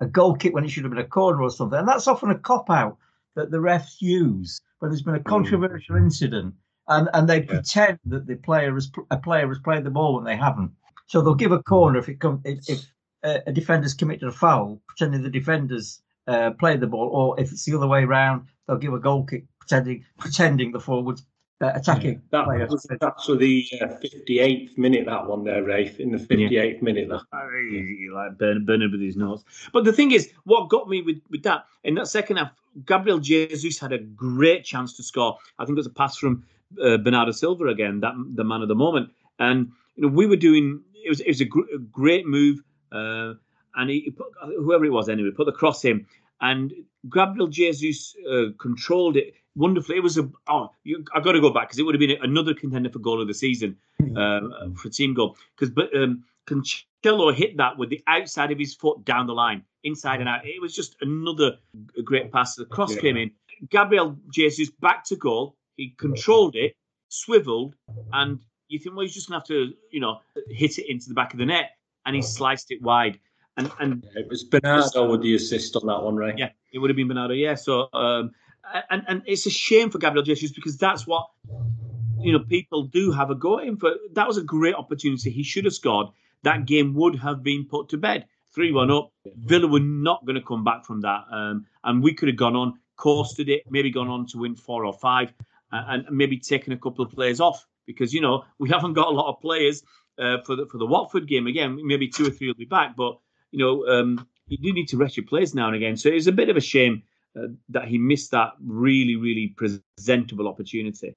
[0.00, 2.30] a, goal kick when it should have been a corner or something, and that's often
[2.30, 2.98] a cop out
[3.36, 6.52] that the refs use when there's been a controversial incident
[6.88, 10.24] and, and they pretend that the player has a player has played the ball when
[10.24, 10.72] they haven't.
[11.06, 12.80] So they'll give a corner if it comes if, if
[13.22, 17.52] uh, a defender's committed a foul, pretending the defenders uh, played the ball, or if
[17.52, 21.24] it's the other way round, they'll give a goal kick pretending pretending the forwards
[21.60, 22.22] uh, attacking.
[22.30, 22.66] That player.
[22.66, 25.06] was actually the uh, 58th minute.
[25.06, 27.08] That one there, Rafe, in the 58th minute.
[27.08, 27.22] That.
[27.32, 29.44] Ay, like Bernard, Bernard with his nose.
[29.72, 32.52] But the thing is, what got me with, with that in that second half,
[32.86, 35.38] Gabriel Jesus had a great chance to score.
[35.58, 36.44] I think it was a pass from
[36.82, 39.10] uh, Bernardo Silva again, that the man of the moment.
[39.38, 42.62] And you know, we were doing it was it was a, gr- a great move,
[42.92, 43.34] uh,
[43.74, 44.26] and he, he put,
[44.58, 46.06] whoever it was anyway put the cross in,
[46.40, 46.72] and
[47.10, 49.96] Gabriel Jesus uh, controlled it wonderfully.
[49.96, 52.18] It was a oh, you, I got to go back because it would have been
[52.22, 53.76] another contender for goal of the season
[54.16, 58.74] um, for team goal because but um, Cancelo hit that with the outside of his
[58.74, 60.46] foot down the line, inside and out.
[60.46, 61.58] It was just another
[62.04, 62.56] great pass.
[62.56, 63.00] The cross Yeah.
[63.00, 63.30] came in.
[63.68, 65.56] Gabriel Jesus back to goal.
[65.80, 66.76] He controlled it,
[67.08, 67.74] swiveled,
[68.12, 68.38] and
[68.68, 71.14] you think, well, he's just going to have to, you know, hit it into the
[71.14, 71.70] back of the net,
[72.04, 73.18] and he sliced it wide.
[73.56, 76.36] And and It was Bernardo with the assist on that one, right?
[76.36, 77.32] yeah, it would have been Bernardo.
[77.32, 77.54] Yeah.
[77.54, 78.32] So, um,
[78.90, 81.26] and and it's a shame for Gabriel Jesus because that's what
[82.18, 83.94] you know people do have a go at him for.
[84.12, 85.30] That was a great opportunity.
[85.30, 86.08] He should have scored.
[86.42, 88.26] That game would have been put to bed.
[88.54, 89.12] Three one up.
[89.36, 92.54] Villa were not going to come back from that, um, and we could have gone
[92.54, 95.32] on, coasted it, maybe gone on to win four or five,
[95.72, 99.10] and maybe taking a couple of players off because you know we haven't got a
[99.10, 99.82] lot of players
[100.18, 101.46] uh, for the for the Watford game.
[101.46, 103.18] Again, maybe two or three will be back, but
[103.50, 105.96] you know um, you do need to rest your players now and again.
[105.96, 107.02] So it's a bit of a shame
[107.36, 111.16] uh, that he missed that really really presentable opportunity.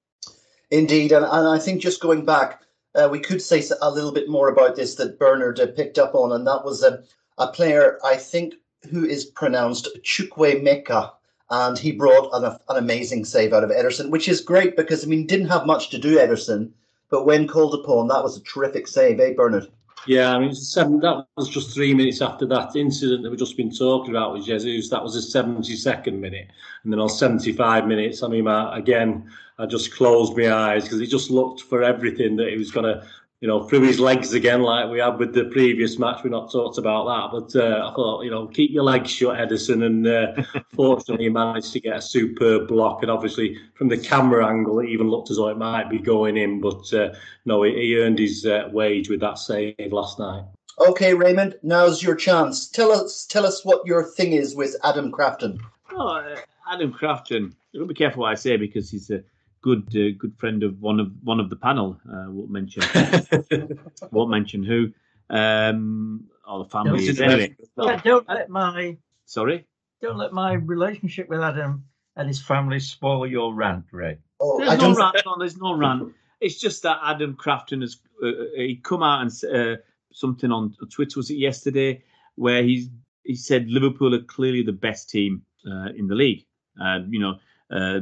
[0.70, 2.62] Indeed, and, and I think just going back,
[2.94, 6.14] uh, we could say a little bit more about this that Bernard uh, picked up
[6.14, 7.02] on, and that was a,
[7.38, 8.54] a player I think
[8.90, 11.12] who is pronounced Chukwuemeka,
[11.54, 15.06] and he brought an, an amazing save out of Ederson, which is great because I
[15.06, 16.70] mean didn't have much to do Ederson,
[17.10, 19.68] but when called upon, that was a terrific save, eh, Bernard?
[20.06, 23.56] Yeah, I mean, seven, that was just three minutes after that incident that we've just
[23.56, 24.90] been talking about with Jesus.
[24.90, 26.48] That was the 72nd minute.
[26.82, 31.00] And then on 75 minutes, I mean, I, again, I just closed my eyes because
[31.00, 33.06] he just looked for everything that he was going to,
[33.40, 36.24] you know, through his legs again, like we had with the previous match.
[36.24, 37.30] We're not talked about that.
[37.30, 39.84] But uh, I thought, you know, keep your legs shut, Ederson.
[39.84, 43.02] And uh, fortunately, he managed to get a superb block.
[43.02, 46.36] And obviously, from the camera angle, it even looked as though it might be going
[46.36, 46.60] in.
[46.60, 50.44] But uh, no, he, he earned his uh, wage with that save last night.
[50.88, 52.68] Okay, Raymond, now's your chance.
[52.68, 55.60] Tell us, tell us what your thing is with Adam Crafton.
[55.92, 56.36] Oh, uh,
[56.70, 57.46] Adam Crafton.
[57.46, 59.22] I've got to be careful what I say because he's a
[59.64, 61.98] good uh, good friend of one of one of the panel.
[62.06, 62.82] Uh, won't mention
[64.12, 64.92] won't mention who.
[65.30, 67.06] Um, or the family.
[67.08, 67.18] is.
[67.20, 69.66] Anyway, Yeah, don't let my sorry.
[70.02, 74.18] don't let my relationship with Adam and his family spoil your rant, Ray.
[74.38, 75.16] Oh, There's I no rant.
[75.24, 76.12] No, there's no rant.
[76.40, 79.76] It's just that Adam Crafton has uh, he come out and s- uh,
[80.12, 82.02] something on Twitter was it yesterday
[82.34, 82.90] where he's
[83.22, 86.44] he said Liverpool are clearly the best team uh, in the league.
[86.78, 87.36] Uh, you know,
[87.74, 88.00] uh,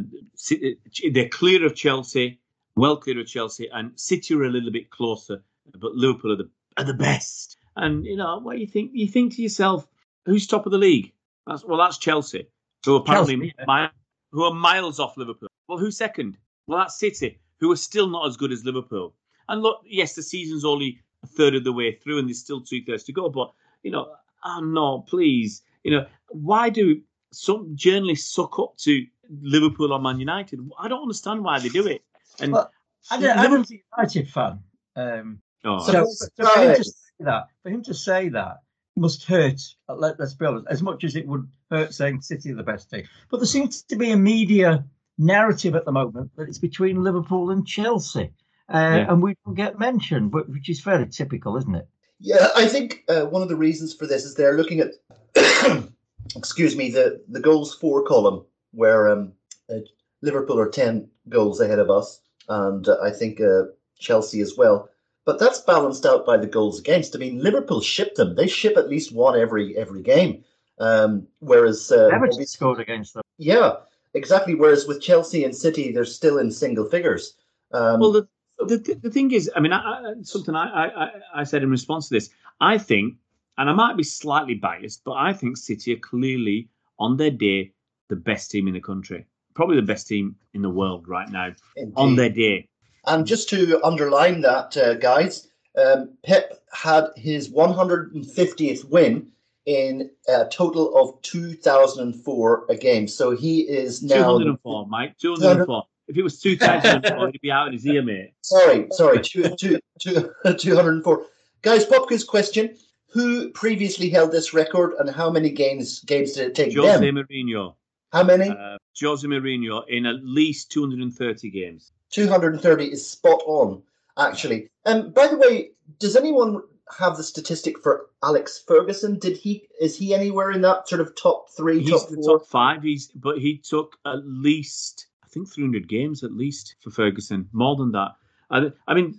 [1.13, 2.39] they're clear of Chelsea,
[2.77, 5.43] well clear of Chelsea, and City are a little bit closer,
[5.79, 7.57] but Liverpool are the are the best.
[7.77, 8.91] And you know, what do you think?
[8.93, 9.89] You think to yourself,
[10.27, 11.13] who's top of the league?
[11.47, 12.47] That's, well, that's Chelsea,
[12.85, 13.91] who are apparently Chelsea,
[14.31, 15.49] who are miles off Liverpool.
[15.69, 16.37] Well, who's second?
[16.67, 19.15] Well, that's City, who are still not as good as Liverpool.
[19.49, 22.61] And look, yes, the season's only a third of the way through, and there's still
[22.61, 23.31] two thirds to go.
[23.31, 23.53] But
[23.83, 24.13] you know,
[24.45, 27.01] oh no, please, you know, why do
[27.33, 29.07] some journalists suck up to
[29.41, 30.61] Liverpool or Man United?
[30.79, 32.03] I don't understand why they do it.
[32.41, 32.71] And Well,
[33.11, 34.59] Adam, Adam's a United fan.
[34.97, 38.59] Um, oh, so, So- so for him to say that, for him to say that
[38.97, 39.61] must hurt.
[39.89, 42.63] uh, Let, let's be honest, as much as it would hurt saying City are the
[42.63, 43.05] best team.
[43.31, 44.85] But there seems to be a media
[45.19, 48.33] narrative at the moment that it's between Liverpool and Chelsea,
[48.69, 49.13] uh, Yeah.
[49.13, 51.89] and we don't get mentioned, but which is fairly typical, isn't it?
[52.21, 54.93] Yeah, I think uh, one of the reasons for this is they're looking at,
[56.37, 59.33] excuse me, the, the goals for column, where um,
[59.71, 59.77] uh,
[60.23, 63.65] Liverpool are 10 goals ahead of us, and uh, I think uh,
[63.99, 64.89] Chelsea as well.
[65.25, 67.15] But that's balanced out by the goals against.
[67.15, 68.35] I mean, Liverpool ship them.
[68.35, 70.43] They ship at least one every every game.
[70.79, 73.23] Um, whereas, uh, Everton scored against them.
[73.39, 73.77] yeah,
[74.15, 74.55] exactly.
[74.57, 77.35] Whereas with Chelsea and City, they're still in single figures.
[77.73, 81.21] Um, Well, the, the the thing is, I mean, I, I, something I, I I-
[81.41, 83.15] I said in response to this, I think,
[83.59, 86.69] and I might be slightly biased, but I think City are clearly
[86.99, 87.73] on their day
[88.13, 91.51] the best team in the country, probably the best team in the world right now
[91.97, 92.69] on their day.
[93.07, 95.49] And just to underline that, uh, guys,
[95.83, 99.29] um, Pep had his 150th win
[99.65, 103.09] in a total of 2004 a game.
[103.09, 104.39] So he is now.
[104.39, 105.85] 204, Mike, 204.
[106.09, 108.35] If it was 2004, he'd be out in his ear, mate.
[108.43, 111.27] Sorry, sorry, two, two, two, 204.
[111.63, 112.77] Guys, pop quiz question.
[113.13, 117.17] Who previously held this record and how many games games did it take Jose them?
[117.17, 117.75] Mourinho.
[118.13, 118.51] How many?
[118.51, 121.93] Uh, Jose Mourinho in at least 230 games.
[122.11, 123.83] 230 is spot on,
[124.19, 124.69] actually.
[124.85, 126.61] And by the way, does anyone
[126.99, 129.19] have the statistic for Alex Ferguson?
[129.19, 132.39] Did he is he anywhere in that sort of top three, He's top the four?
[132.39, 132.83] top five.
[132.83, 137.77] He's but he took at least I think 300 games at least for Ferguson, more
[137.77, 138.11] than that.
[138.51, 139.19] I, I mean,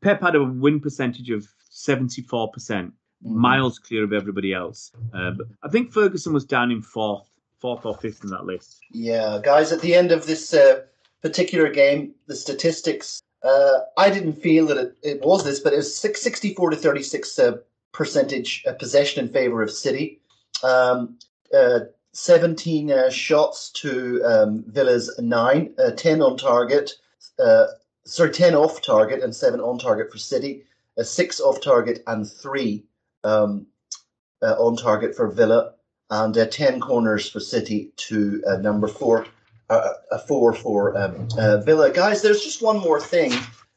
[0.00, 2.92] Pep had a win percentage of 74 percent,
[3.24, 3.40] Mm-hmm.
[3.40, 4.92] miles clear of everybody else.
[5.14, 7.26] Uh, I think Ferguson was down in fourth,
[7.60, 8.80] fourth or fifth in that list.
[8.90, 10.82] Yeah, guys, at the end of this uh,
[11.22, 15.76] particular game, the statistics, uh, I didn't feel that it, it was this, but it
[15.76, 17.52] was six, 64 to 36 uh,
[17.92, 20.20] percentage uh, possession in favor of City.
[20.62, 21.18] Um,
[21.54, 21.80] uh,
[22.12, 26.92] 17 uh, shots to um, Villa's 9, uh, 10 on target,
[28.04, 30.64] sorry, 10 off target and 7 on target for City,
[31.00, 32.82] 6 off target and 3
[33.24, 33.66] um,
[34.42, 35.74] on target for Villa
[36.10, 39.26] and uh, 10 corners for City to uh, number four,
[39.70, 41.90] uh, a four for um, uh, Villa.
[41.90, 43.32] Guys, there's just one more thing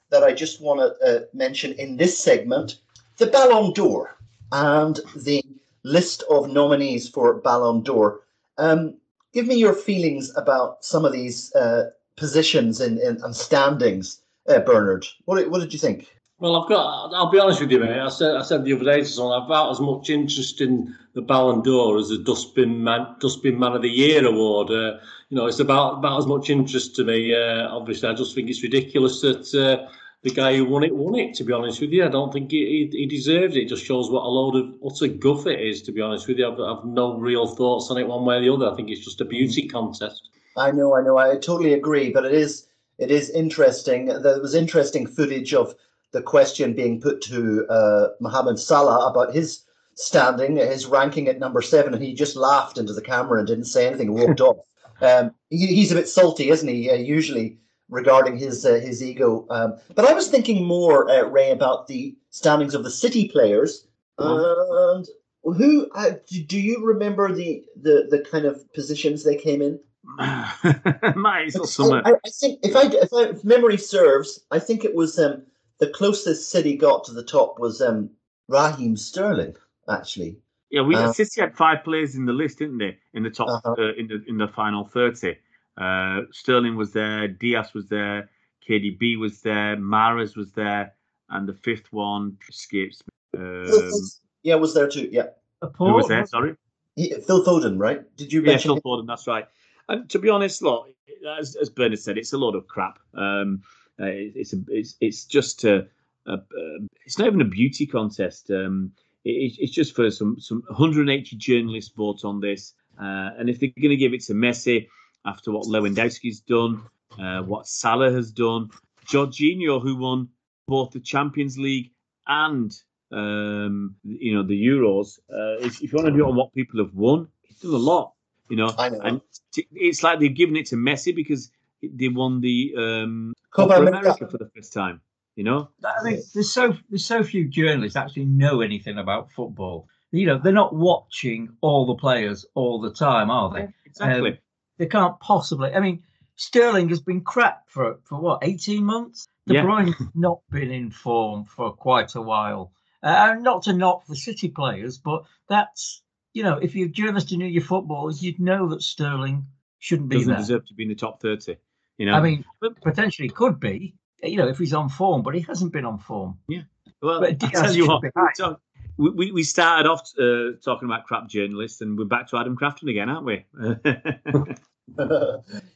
[0.10, 2.80] that I just want to uh, mention in this segment
[3.18, 4.16] the Ballon d'Or
[4.52, 5.44] and the
[5.84, 8.22] list of nominees for Ballon d'Or.
[8.58, 8.96] Um,
[9.34, 15.06] give me your feelings about some of these uh, positions and standings, uh, Bernard.
[15.26, 16.08] What, what did you think?
[16.40, 17.14] Well, I've got.
[17.14, 18.00] I'll be honest with you, mate.
[18.00, 18.36] I said.
[18.36, 19.42] I said the other day to someone.
[19.42, 23.74] I've about as much interest in the Ballon d'Or as the Dustbin Man, Dustbin Man
[23.74, 24.70] of the Year award.
[24.70, 27.36] Uh, you know, it's about about as much interest to me.
[27.36, 29.92] Uh, obviously, I just think it's ridiculous that uh,
[30.24, 31.34] the guy who won it won it.
[31.36, 33.64] To be honest with you, I don't think he, he, he deserves it.
[33.64, 35.82] It just shows what a load of utter guff it is.
[35.84, 38.42] To be honest with you, I've, I've no real thoughts on it one way or
[38.42, 38.72] the other.
[38.72, 40.30] I think it's just a beauty contest.
[40.56, 42.68] I know, I know, I totally agree, but it is
[42.98, 44.06] it is interesting.
[44.06, 45.76] There was interesting footage of
[46.12, 49.64] the question being put to uh, Mohamed Salah about his
[49.96, 53.66] standing, his ranking at number seven, and he just laughed into the camera and didn't
[53.66, 54.58] say anything, walked off.
[55.02, 56.90] Um, he, he's a bit salty, isn't he?
[56.90, 57.58] Uh, usually
[57.90, 59.46] regarding his uh, his ego.
[59.50, 63.88] Um, but I was thinking more, uh, Ray, about the standings of the City players.
[64.18, 65.08] And
[65.44, 66.12] who uh,
[66.48, 69.80] do, you remember the, the the kind of positions they came in?
[70.18, 72.02] Mate, it's not I, summer.
[72.04, 75.44] I, I think if I if, I, if memory serves, I think it was um,
[75.80, 78.10] the closest City got to the top was um,
[78.48, 79.56] Raheem Sterling.
[79.88, 80.38] Actually,
[80.70, 82.98] Yeah, we Uh, City had five players in the list, didn't they?
[83.14, 83.76] In the top, Uh-huh.
[83.78, 85.36] uh, in the in the final thirty.
[85.78, 88.30] Uh, Sterling was there, Dias was there,
[88.68, 90.94] KDB was there, Mahrez was there,
[91.30, 93.02] and the fifth one escapes.
[93.36, 93.92] Um,
[94.44, 95.08] yeah, was there too.
[95.12, 95.28] Yeah,
[95.78, 96.26] who was there?
[96.26, 96.56] Sorry.
[96.96, 98.04] he, Phil Foden, right?
[98.18, 98.70] Did you Yeah, mention?
[98.70, 98.82] Phil him?
[98.86, 99.08] Foden.
[99.08, 99.48] That's right.
[99.88, 100.90] And to be honest, look,
[101.40, 103.00] as, as Bernard said, it's a load of crap.
[103.16, 103.64] Um,
[104.00, 105.88] uh, it- it's a, it's it's just a,
[106.26, 108.50] a, a it's not even a beauty contest.
[108.52, 108.92] Um,
[109.26, 113.70] it, it's just for some some 180 journalists vote on this, uh, and if they're
[113.82, 114.88] going to give it to Messi
[115.26, 116.82] after what Lewandowski's done,
[117.20, 118.70] uh, what Salah has done,
[119.06, 120.30] Jorginho who won
[120.68, 121.92] both the Champions League
[122.28, 122.72] and
[123.12, 125.20] um, you know the Euros.
[125.30, 127.78] Uh, if, you want to do it on what people have won, he's done a
[127.78, 128.14] lot.
[128.50, 129.00] You know, I know.
[129.02, 129.22] and
[129.52, 131.52] t- it's like they've given it to Messi because
[131.82, 134.00] they won the um, Copa Copa America.
[134.00, 135.02] America for the first time.
[135.36, 139.88] You know, I mean, there's so there's so few journalists actually know anything about football.
[140.12, 143.68] You know, they're not watching all the players all the time, are they?
[143.86, 144.32] exactly.
[144.32, 144.38] Um,
[144.78, 145.74] they can't possibly.
[145.74, 146.04] I mean,
[146.36, 149.28] Sterling has been crap for for what 18 months.
[149.48, 149.64] De Yeah.
[149.64, 152.74] Bruyne's not been in form for quite a while.
[153.02, 156.02] Uh, and not to knock the City players, but that's
[156.34, 159.48] you know, if you're a journalist and knew your footballers, you'd know that Sterling
[159.80, 160.38] shouldn't be Doesn't there.
[160.40, 161.56] deserve to be in the top thirty.
[162.00, 162.14] You know.
[162.14, 162.46] I mean,
[162.82, 163.94] potentially could be,
[164.24, 166.40] you know, if he's on form, but he hasn't been on form.
[166.48, 166.62] Yeah.
[167.02, 168.02] Well, but I tell you what.
[168.02, 168.10] be
[168.98, 172.58] we, we, we started off uh, talking about crap journalists, and we're back to Adam
[172.58, 173.46] Crafton again, aren't we?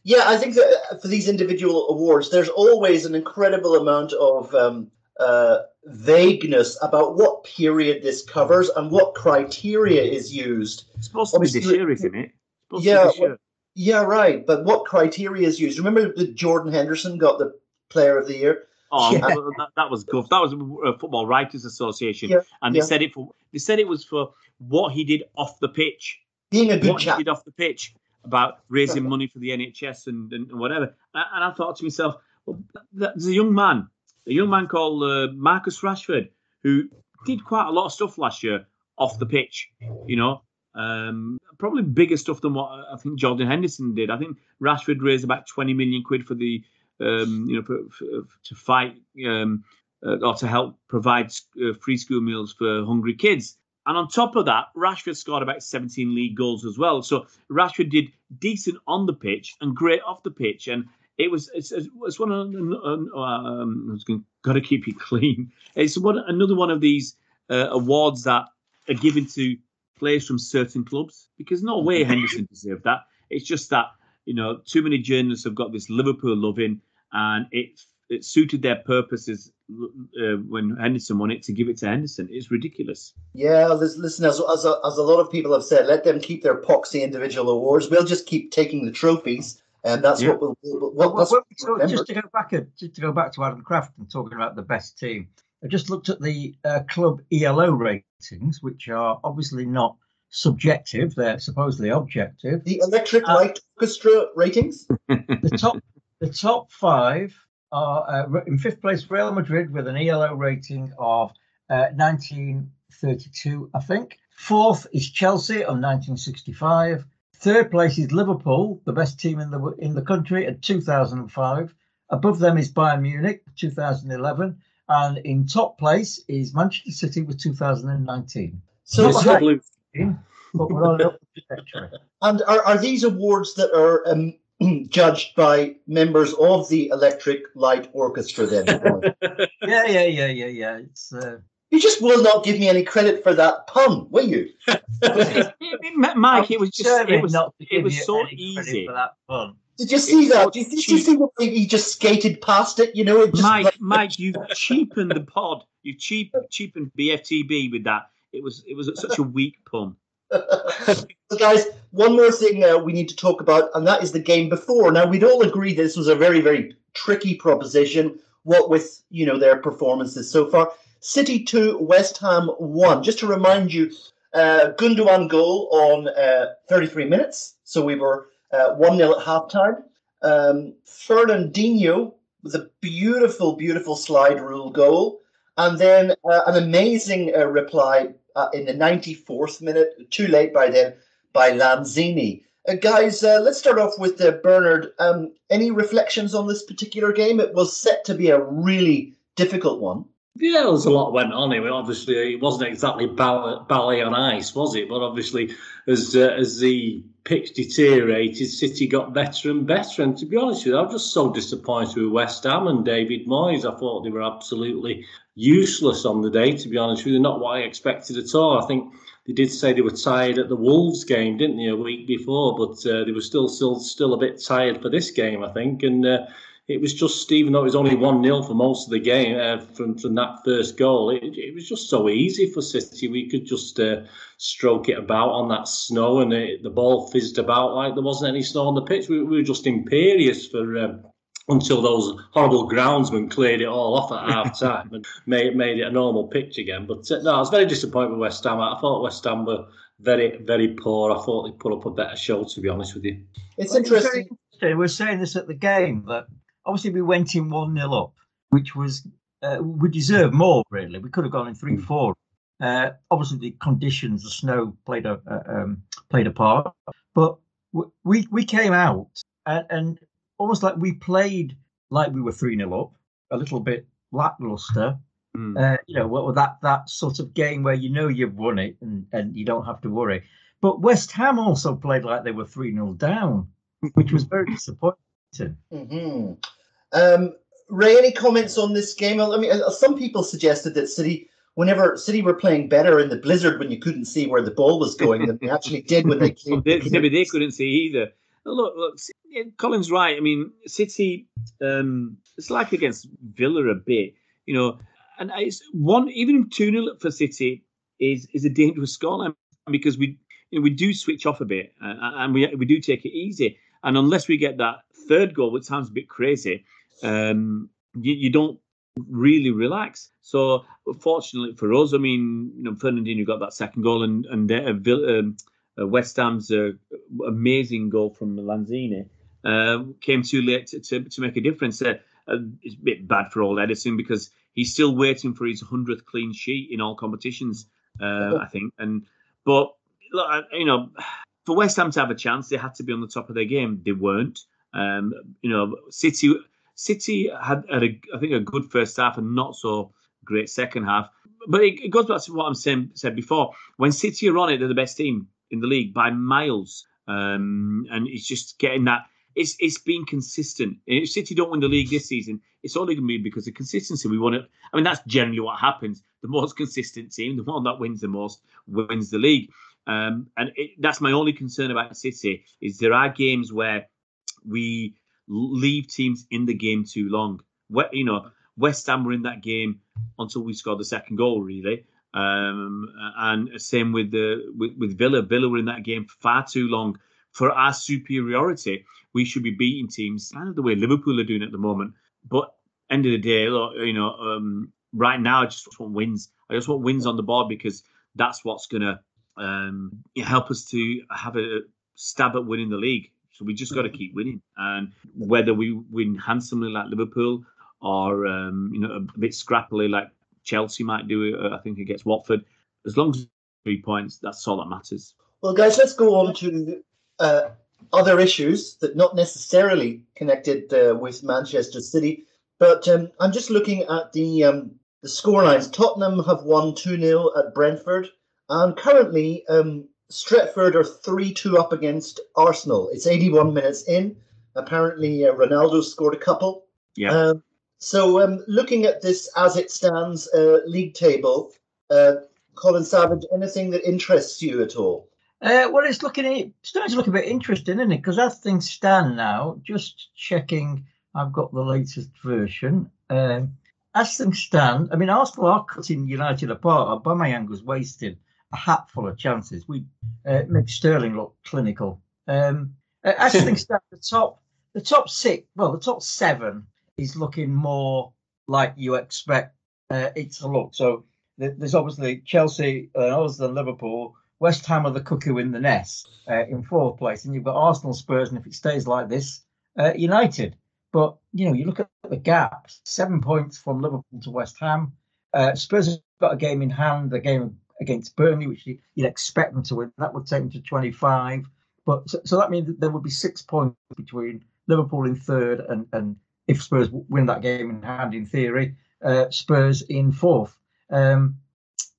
[0.03, 4.53] yeah, I think that uh, for these individual awards, there's always an incredible amount of
[4.55, 10.85] um, uh, vagueness about what period this covers and what criteria is used.
[10.95, 12.25] it's supposed to be this year, isn't it?
[12.25, 12.33] It's
[12.69, 13.37] supposed Yeah, to be this well- year.
[13.75, 14.45] Yeah, right.
[14.45, 15.77] But what criteria is used?
[15.77, 17.53] Remember that Jordan Henderson got the
[17.89, 18.67] Player of the Year.
[18.91, 19.19] Oh, Yeah.
[19.21, 20.25] that, that was good.
[20.29, 22.85] That was a Football Writers Association, Yeah, and they yeah.
[22.85, 26.19] said it for they said it was for what he did off the pitch.
[26.51, 27.17] Being a good what chap.
[27.17, 30.93] he did off the pitch about raising money for the NHS and, and, whatever.
[31.15, 32.15] And and I thought to myself,
[32.45, 32.59] well,
[32.93, 33.87] there's a young man,
[34.27, 36.29] a young man called uh, Marcus Rashford,
[36.61, 36.87] who
[37.25, 38.65] did quite a lot of stuff last year
[38.97, 39.69] off the pitch.
[40.05, 40.43] You know,
[40.75, 44.09] um, probably bigger stuff than what I think Jordan Henderson did.
[44.09, 46.63] I think Rashford raised about 20 million quid for the,
[46.99, 48.05] um, you know, for, for,
[48.43, 48.95] to fight
[49.25, 49.63] um,
[50.05, 53.57] uh, or to help provide uh, free school meals for hungry kids.
[53.85, 57.01] And on top of that, Rashford scored about 17 league goals as well.
[57.01, 60.67] So Rashford did decent on the pitch and great off the pitch.
[60.67, 60.85] And
[61.17, 65.51] it was it's, it's one of um, I was going got to keep it clean.
[65.75, 67.15] It's one another one of these
[67.49, 68.45] uh, awards that
[68.89, 69.57] are given to
[69.97, 73.01] players from certain clubs because no way Henderson deserved that.
[73.29, 73.87] It's just that
[74.25, 76.81] you know too many journalists have got this Liverpool loving,
[77.11, 77.79] and it
[78.09, 82.27] it suited their purposes uh, when Henderson won it to give it to Henderson.
[82.31, 83.13] It's ridiculous.
[83.33, 86.43] Yeah, listen, as, as, a, as a lot of people have said, let them keep
[86.43, 87.89] their poxy individual awards.
[87.89, 90.31] We'll just keep taking the trophies, and that's Yeah.
[90.31, 90.57] what we'll.
[90.63, 91.91] we'll, Well, we'll that's well, what we'll so remember.
[91.95, 94.61] just to go back, a- just to go back to Adam Crafton talking about the
[94.63, 95.29] best team,
[95.63, 99.95] I just looked at the uh, club ELO ratings, which are obviously not
[100.29, 102.63] subjective; they're supposedly objective.
[102.65, 104.87] The Electric Uh, Light Orchestra ratings.
[105.07, 105.77] The top,
[106.19, 107.33] the top five
[107.71, 111.31] are uh, in fifth place Real Madrid with an ELO rating of
[111.69, 114.19] uh, 1932, I think.
[114.35, 117.05] Fourth is Chelsea on 1965.
[117.37, 121.73] Third place is Liverpool, the best team in the in the country at 2005.
[122.09, 124.57] Above them is Bayern Munich, 2011,
[124.89, 128.61] and in top place is Manchester City with 2019.
[128.83, 129.35] So, Not It's high.
[129.37, 129.61] a blue-
[130.55, 131.89] But we're on an upward trajectory.
[132.21, 134.33] and are, are these awards that are um,
[134.89, 138.45] judged by members of the Electric Light Orchestra?
[138.45, 138.65] Then
[139.63, 140.77] Yeah, yeah, yeah, yeah, yeah.
[140.77, 141.37] It's uh,
[141.71, 144.49] you just will not give me any credit for that pun, will you?
[146.15, 148.85] Mike, it was just it was it was so easy.
[148.85, 149.55] for that fun.
[149.77, 150.53] Did you see It's that?
[150.53, 152.95] Did, did you see the way he just skated past it?
[152.95, 155.63] You know, it just Mike, like- Mike, you cheapened the pod.
[155.81, 158.03] You cheap cheapened BFTB with that.
[158.31, 159.95] It was it was such a weak pun.
[160.31, 164.19] so guys, one more thing uh, we need to talk about, and that is the
[164.19, 164.91] game before.
[164.91, 168.19] Now, we'd all agree this was a very, very tricky proposition.
[168.43, 173.03] What with you know their performances so far, City two, West Ham one.
[173.03, 173.91] Just to remind you,
[174.33, 179.83] uh, Gundogan goal on uh, 33 minutes, so we were uh, one 0 at halftime.
[180.21, 185.21] Um, Fernandinho with a beautiful, beautiful slide rule goal,
[185.57, 188.13] and then uh, an amazing uh, reply
[188.53, 190.93] in the 94th minute, too late by then,
[191.33, 192.43] by Lanzini.
[192.67, 194.93] Uh, guys, uh, let's start off with uh, Bernard.
[194.97, 197.41] Um, any reflections on this particular game?
[197.41, 200.05] It was set to be a really difficult one.
[200.35, 201.69] Yeah, there was a lot went on here.
[201.69, 204.89] Obviously, it wasn't exactly ballet on ice, was it?
[204.89, 205.53] But obviously,
[205.87, 210.01] as uh, as the pitch deteriorated, City got better and better.
[210.01, 212.83] And to be honest with you, I was just so disappointed with West Ham and
[212.83, 213.59] David Moyes.
[213.59, 215.05] I thought they were absolutely
[215.35, 216.53] useless on the day.
[216.57, 218.61] To be honest with you, not what I expected at all.
[218.61, 218.91] I think
[219.27, 222.57] they did say they were tired at the Wolves game, didn't they, a week before?
[222.57, 225.83] But uh, they were still still still a bit tired for this game, I think.
[225.83, 226.25] And uh,
[226.67, 229.37] it was just, even though it was only 1 0 for most of the game
[229.37, 233.09] uh, from, from that first goal, it, it was just so easy for City.
[233.09, 234.03] We could just uh,
[234.37, 238.29] stroke it about on that snow and it, the ball fizzed about like there wasn't
[238.29, 239.09] any snow on the pitch.
[239.09, 240.77] We, we were just imperious for.
[240.77, 241.03] Um,
[241.49, 245.85] until those horrible groundsmen cleared it all off at half time and made, made it
[245.85, 246.85] a normal pitch again.
[246.87, 248.61] But uh, no, I was very disappointed with West Ham.
[248.61, 249.65] I thought West Ham were
[249.99, 251.11] very, very poor.
[251.11, 253.23] I thought they put up a better show, to be honest with you.
[253.57, 254.29] It's interesting.
[254.53, 254.77] interesting.
[254.77, 256.27] We're saying this at the game that
[256.65, 258.13] obviously we went in 1 0 up,
[258.49, 259.07] which was,
[259.41, 260.99] uh, we deserved more, really.
[260.99, 262.15] We could have gone in 3 4.
[262.61, 266.73] Uh, obviously, the conditions, the snow played a, uh, um, played a part.
[267.13, 267.37] But
[268.03, 269.09] we, we came out
[269.45, 269.99] and, and
[270.37, 271.57] almost like we played
[271.89, 272.91] like we were 3 0 up,
[273.31, 274.97] a little bit lackluster.
[275.35, 275.59] Mm.
[275.59, 278.77] Uh, you know, what that that sort of game where you know you've won it
[278.81, 280.23] and, and you don't have to worry.
[280.61, 283.47] But West Ham also played like they were 3 0 down.
[283.93, 285.57] which was very disappointing.
[285.71, 286.33] hmm
[286.93, 287.33] Um,
[287.69, 289.19] Ray, any comments on this game?
[289.19, 293.17] I mean, uh, some people suggested that City, whenever City were playing better in the
[293.17, 296.19] blizzard when you couldn't see where the ball was going than they actually did when
[296.19, 296.61] they came.
[296.63, 298.11] they, maybe they couldn't see either.
[298.45, 298.97] Look, look,
[299.57, 300.17] Colin's right.
[300.17, 301.27] I mean, City,
[301.61, 304.13] um, it's like against Villa a bit,
[304.45, 304.79] you know,
[305.19, 307.63] and it's one even two 0 for City
[307.99, 309.33] is is a dangerous scoreline
[309.71, 310.17] because we
[310.51, 313.13] you know, we do switch off a bit uh, and we we do take it
[313.13, 316.65] easy, and unless we get that third goal, which sounds a bit crazy,
[317.01, 318.59] um, you, you don't
[319.09, 320.11] really relax.
[320.21, 320.65] So
[320.99, 324.85] fortunately for us, I mean, you know, Fernandinho got that second goal, and and uh,
[324.95, 325.37] um,
[325.79, 326.71] uh, West Ham's uh,
[327.27, 329.07] amazing goal from Lanzini
[329.43, 331.81] uh, came too late to, to, to make a difference.
[331.81, 331.95] Uh,
[332.27, 336.05] uh, it's a bit bad for old Ederson because he's still waiting for his hundredth
[336.05, 337.67] clean sheet in all competitions.
[338.01, 339.03] I think, and
[339.45, 339.75] but
[340.51, 340.89] you know,
[341.45, 343.35] for West Ham to have a chance, they had to be on the top of
[343.35, 343.81] their game.
[343.85, 344.39] They weren't.
[344.73, 346.35] Um, you know, City
[346.75, 349.93] City had, had a, I think a good first half and not so
[350.25, 351.09] great second half.
[351.47, 353.53] But it, it goes back to what I'm saying said before.
[353.77, 356.85] When City are on it, they're the best team in the league by miles.
[357.07, 359.05] Um, and it's just getting that.
[359.35, 360.77] It's it's been consistent.
[360.85, 363.55] If City don't win the league this season, it's only going to be because of
[363.55, 364.07] consistency.
[364.07, 364.45] We want it.
[364.71, 366.03] I mean, that's generally what happens.
[366.21, 369.51] The most consistent team, the one that wins the most, wins the league.
[369.87, 373.87] Um, and it, that's my only concern about City is there are games where
[374.47, 374.95] we
[375.27, 377.41] leave teams in the game too long.
[377.91, 379.79] You know, West Ham were in that game
[380.19, 381.85] until we scored the second goal, really.
[382.13, 385.21] Um, and same with the with, with Villa.
[385.23, 386.97] Villa were in that game far too long
[387.31, 388.85] for our superiority.
[389.13, 391.93] We should be beating teams kind of the way Liverpool are doing at the moment.
[392.27, 392.53] But
[392.89, 396.29] end of the day, look, you know, um, right now I just want wins.
[396.49, 397.83] I just want wins on the board because
[398.15, 399.01] that's what's gonna
[399.37, 401.61] um, help us to have a
[401.95, 403.11] stab at winning the league.
[403.43, 407.43] So we just got to keep winning, and whether we win handsomely like Liverpool
[407.81, 410.09] or um, you know a bit scrappily like
[410.45, 412.45] Chelsea might do, uh, I think against Watford,
[412.85, 413.27] as long as
[413.65, 415.15] three points, that's all that matters.
[415.41, 416.83] Well, guys, let's go on to
[417.19, 417.49] uh,
[417.91, 422.23] other issues that not necessarily connected uh, with Manchester City.
[422.59, 424.71] But um, I'm just looking at the um,
[425.01, 425.71] the scorelines.
[425.71, 428.07] Tottenham have won 2 0 at Brentford,
[428.47, 432.89] and currently um, Stretford are 3 2 up against Arsenal.
[432.91, 434.15] It's 81 minutes in.
[434.55, 436.65] Apparently, uh, Ronaldo scored a couple.
[436.95, 437.11] Yeah.
[437.11, 437.43] Um,
[437.79, 441.51] so, um, looking at this as it stands, uh, league table,
[441.89, 442.15] uh,
[442.55, 445.09] Colin Savage, anything that interests you at all?
[445.41, 447.97] Uh, well, it's looking it's starting to look a bit interesting, isn't it?
[447.97, 452.89] Because as things stand now, just checking, I've got the latest version.
[453.09, 453.57] Um,
[453.95, 457.03] as things stand, I mean, Arsenal are cutting United apart.
[457.03, 458.17] Aubameyang was wasting
[458.53, 459.67] a hatful of chances.
[459.67, 459.83] We
[460.25, 462.01] uh, made Sterling look clinical.
[462.27, 464.41] Um, uh, as things stand, the top,
[464.73, 466.65] the top six, well, the top seven
[466.97, 468.13] is looking more
[468.47, 469.55] like you expect
[469.89, 470.73] uh, it to look.
[470.73, 471.03] So
[471.39, 474.15] th- there's obviously Chelsea, uh, obviously Liverpool.
[474.39, 477.55] West Ham are the cuckoo in the nest uh, in fourth place, and you've got
[477.55, 479.41] Arsenal, Spurs, and if it stays like this,
[479.79, 480.55] uh, United.
[480.91, 484.93] But you know, you look at the gaps: seven points from Liverpool to West Ham.
[485.33, 489.07] Uh, Spurs have got a game in hand, the game against Burnley, which you- you'd
[489.07, 489.91] expect them to win.
[489.97, 491.45] That would take them to 25.
[491.85, 495.59] But so, so that means that there would be six points between Liverpool in third,
[495.59, 496.15] and and
[496.47, 500.57] if Spurs win that game in hand, in theory, uh, Spurs in fourth.
[500.89, 501.39] Um,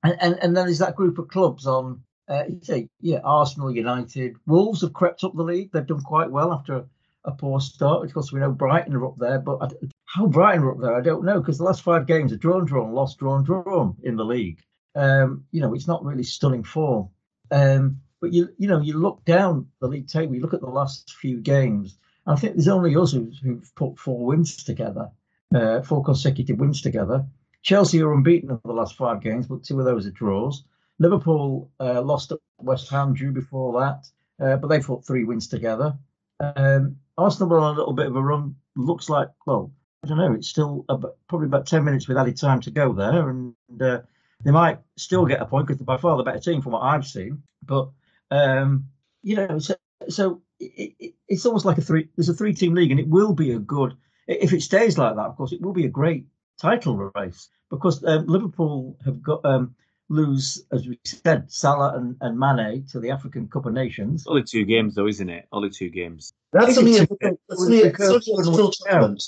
[0.02, 4.36] and, and and then there's that group of clubs on uh, say, yeah, Arsenal, United,
[4.46, 5.70] Wolves have crept up the league.
[5.72, 6.84] They've done quite well after a,
[7.24, 8.04] a poor start.
[8.04, 9.68] Of course, we know Brighton are up there, but I,
[10.06, 12.64] how Brighton are up there, I don't know because the last five games are drawn,
[12.64, 14.60] drawn, lost, drawn, drawn in the league.
[14.94, 17.08] Um, you know, it's not really stunning form.
[17.50, 20.66] Um, but you, you know, you look down the league table, you look at the
[20.66, 21.98] last few games.
[22.26, 25.10] I think there's only us who've, who've put four wins together,
[25.54, 27.26] uh, four consecutive wins together.
[27.62, 30.64] Chelsea are unbeaten in the last five games, but two of those are draws.
[30.98, 34.06] Liverpool uh, lost at West Ham, drew before that,
[34.44, 35.98] uh, but they put three wins together.
[36.40, 38.56] Um, Arsenal were on a little bit of a run.
[38.76, 39.72] Looks like, well,
[40.02, 40.32] I don't know.
[40.32, 44.00] It's still about, probably about ten minutes with added time to go there, and uh,
[44.44, 46.82] they might still get a point because they're by far the better team from what
[46.82, 47.42] I've seen.
[47.64, 47.90] But
[48.30, 48.88] um,
[49.22, 49.74] you know, so,
[50.08, 52.08] so it, it, it's almost like a three.
[52.16, 53.96] There's a three-team league, and it will be a good.
[54.26, 56.26] If it stays like that, of course, it will be a great
[56.60, 59.74] title race because um, Liverpool have got um,
[60.08, 64.24] lose, as we said, Salah and, and Mane to the African Cup of Nations.
[64.26, 65.46] Only two games, though, isn't it?
[65.52, 66.32] Only two games.
[66.52, 69.22] That's only a, It's- that's only a, it's that's only a a- full tournament.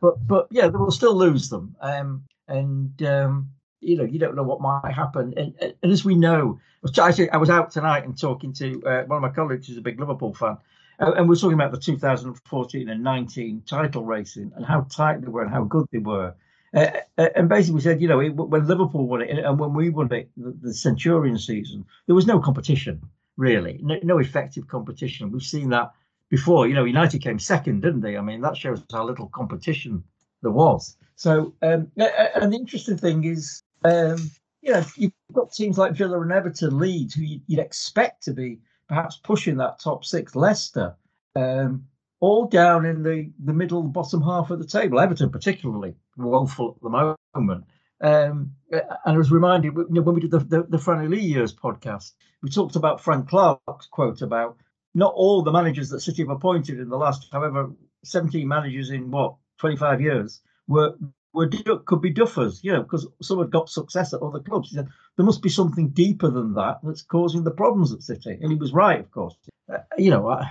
[0.00, 1.76] But but yeah, they will still lose them.
[1.80, 3.50] Um, and um,
[3.82, 5.34] you know, you don't know what might happen.
[5.36, 6.60] And, and as we know,
[6.98, 10.00] I was out tonight and talking to uh, one of my colleagues who's a big
[10.00, 10.56] Liverpool fan,
[10.98, 15.28] And and we're talking about the 2014 and 19 title racing and how tight they
[15.28, 16.34] were and how good they were.
[16.74, 16.86] Uh,
[17.18, 20.30] uh, and basically, said, you know, when Liverpool won it and when we won it,
[20.36, 23.02] the, the Centurion season, there was no competition
[23.36, 25.30] really, no, no effective competition.
[25.30, 25.92] We've seen that
[26.28, 26.66] before.
[26.66, 28.16] You know, United came second, didn't they?
[28.16, 30.02] I mean, that shows how little competition
[30.42, 30.96] there was.
[31.16, 34.30] So, um, and the interesting thing is, um,
[34.60, 38.60] you know, you've got teams like Villa and Everton, Leeds, who you'd, expect to be
[38.88, 40.94] perhaps pushing that top six, Leicester,
[41.34, 41.84] um,
[42.20, 45.00] all down in the, the middle, bottom half of the table.
[45.00, 47.64] Everton, particularly woeful at the moment.
[48.00, 51.20] Um, and I was reminded you know, when we did the, the, the Franny Lee
[51.20, 52.12] years podcast,
[52.42, 54.56] we talked about Frank Clark's quote about
[54.94, 57.70] not all the managers that City have appointed in the last, however,
[58.04, 60.96] 17 managers in what 25 years were
[61.32, 64.70] were could be duffers, you know, because some had got success at other clubs.
[64.70, 68.38] He said there must be something deeper than that that's causing the problems at City,
[68.40, 69.34] and he was right, of course.
[69.72, 70.50] Uh, you know, I,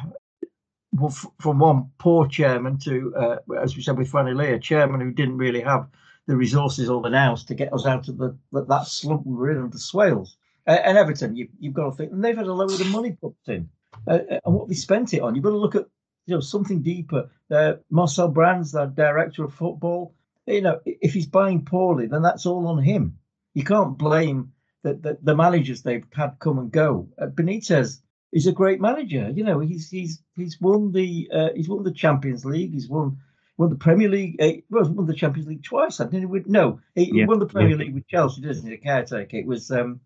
[0.94, 4.60] well, f- from one poor chairman to, uh, as we said with Franny Lee, a
[4.60, 5.88] chairman who didn't really have
[6.28, 9.52] the resources or the nous to get us out of the that slump we were
[9.52, 10.38] in under Swales.
[10.68, 13.18] Uh, and Everton, you, you've got to think, and they've had a load of money
[13.20, 13.68] put in,
[14.08, 15.34] uh, and what they spent it on.
[15.36, 15.88] You've got to look at
[16.28, 17.30] you know something deeper.
[17.50, 20.14] Uh, Marcel Brands, the director of football,
[20.52, 23.18] you know, if he's buying poorly, then that's all on him.
[23.54, 27.10] You can't blame the, the, the managers they've had come and go.
[27.22, 28.00] Uh, Benitez
[28.32, 29.30] is a great manager.
[29.34, 32.74] You know, he's he's he's won the uh, he's won the Champions League.
[32.74, 33.18] He's won
[33.58, 34.42] won the Premier League.
[34.42, 36.00] Uh, well, won the Champions League twice.
[36.00, 36.34] I didn't.
[36.34, 36.42] He?
[36.48, 37.86] No, he Yeah, won the Premier yeah.
[37.86, 38.72] League with Chelsea, doesn't he?
[38.76, 39.38] The caretaker.
[39.38, 40.00] It was um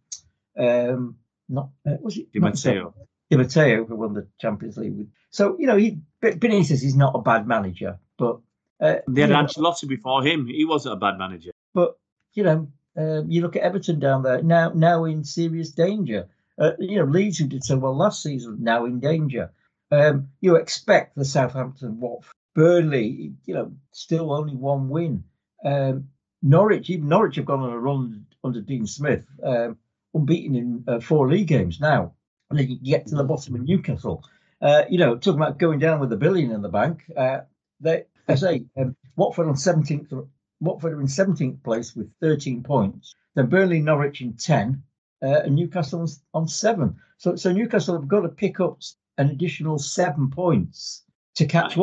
[0.57, 1.17] um
[1.49, 2.93] not uh, was it Di Matteo.
[3.29, 5.07] Di Matteo who won the Champions League with.
[5.29, 8.39] So you know, he Ben- Benitez is not a bad manager, but
[8.81, 10.47] uh, They had Ancelotti before him.
[10.47, 11.51] He wasn't a bad manager.
[11.73, 11.97] but
[12.33, 12.67] you know,
[12.97, 16.27] um, you look at Everton down there now, now in serious danger.
[16.57, 19.51] Uh, you know, Leeds, who did so well last season, now in danger.
[19.91, 25.23] Um, you expect the Southampton, Watford, Burnley, you know, still only one win.
[25.63, 26.09] Um,
[26.41, 29.77] Norwich, even Norwich have gone on a run under Dean Smith, um,
[30.13, 32.13] unbeaten in uh, four league games now.
[32.49, 34.23] And then you get to the bottom of Newcastle.
[34.61, 37.03] Uh, you know, talking about going down with a billion in the bank.
[37.15, 37.41] Uh,
[37.81, 40.27] they, I say, um, Watford on 17th
[40.61, 43.15] Watford are in 17th place with 13 points.
[43.35, 44.81] Then Burnley, Norwich in 10,
[45.21, 46.95] uh, and Newcastle on, on seven.
[47.17, 48.79] So, so Newcastle have got to pick up
[49.17, 51.03] an additional seven points
[51.35, 51.75] to catch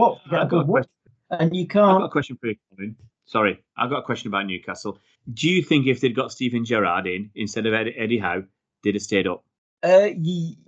[0.51, 0.85] got a.
[1.31, 2.13] And you I've got a can't.
[2.13, 2.97] question for you, Colin.
[3.25, 4.99] Sorry, I've got a question about Newcastle.
[5.33, 8.43] Do you think if they'd got Steven Gerrard in instead of Eddie, Eddie Howe,
[8.83, 9.45] they'd have stayed up?
[9.83, 10.59] Uh, ye,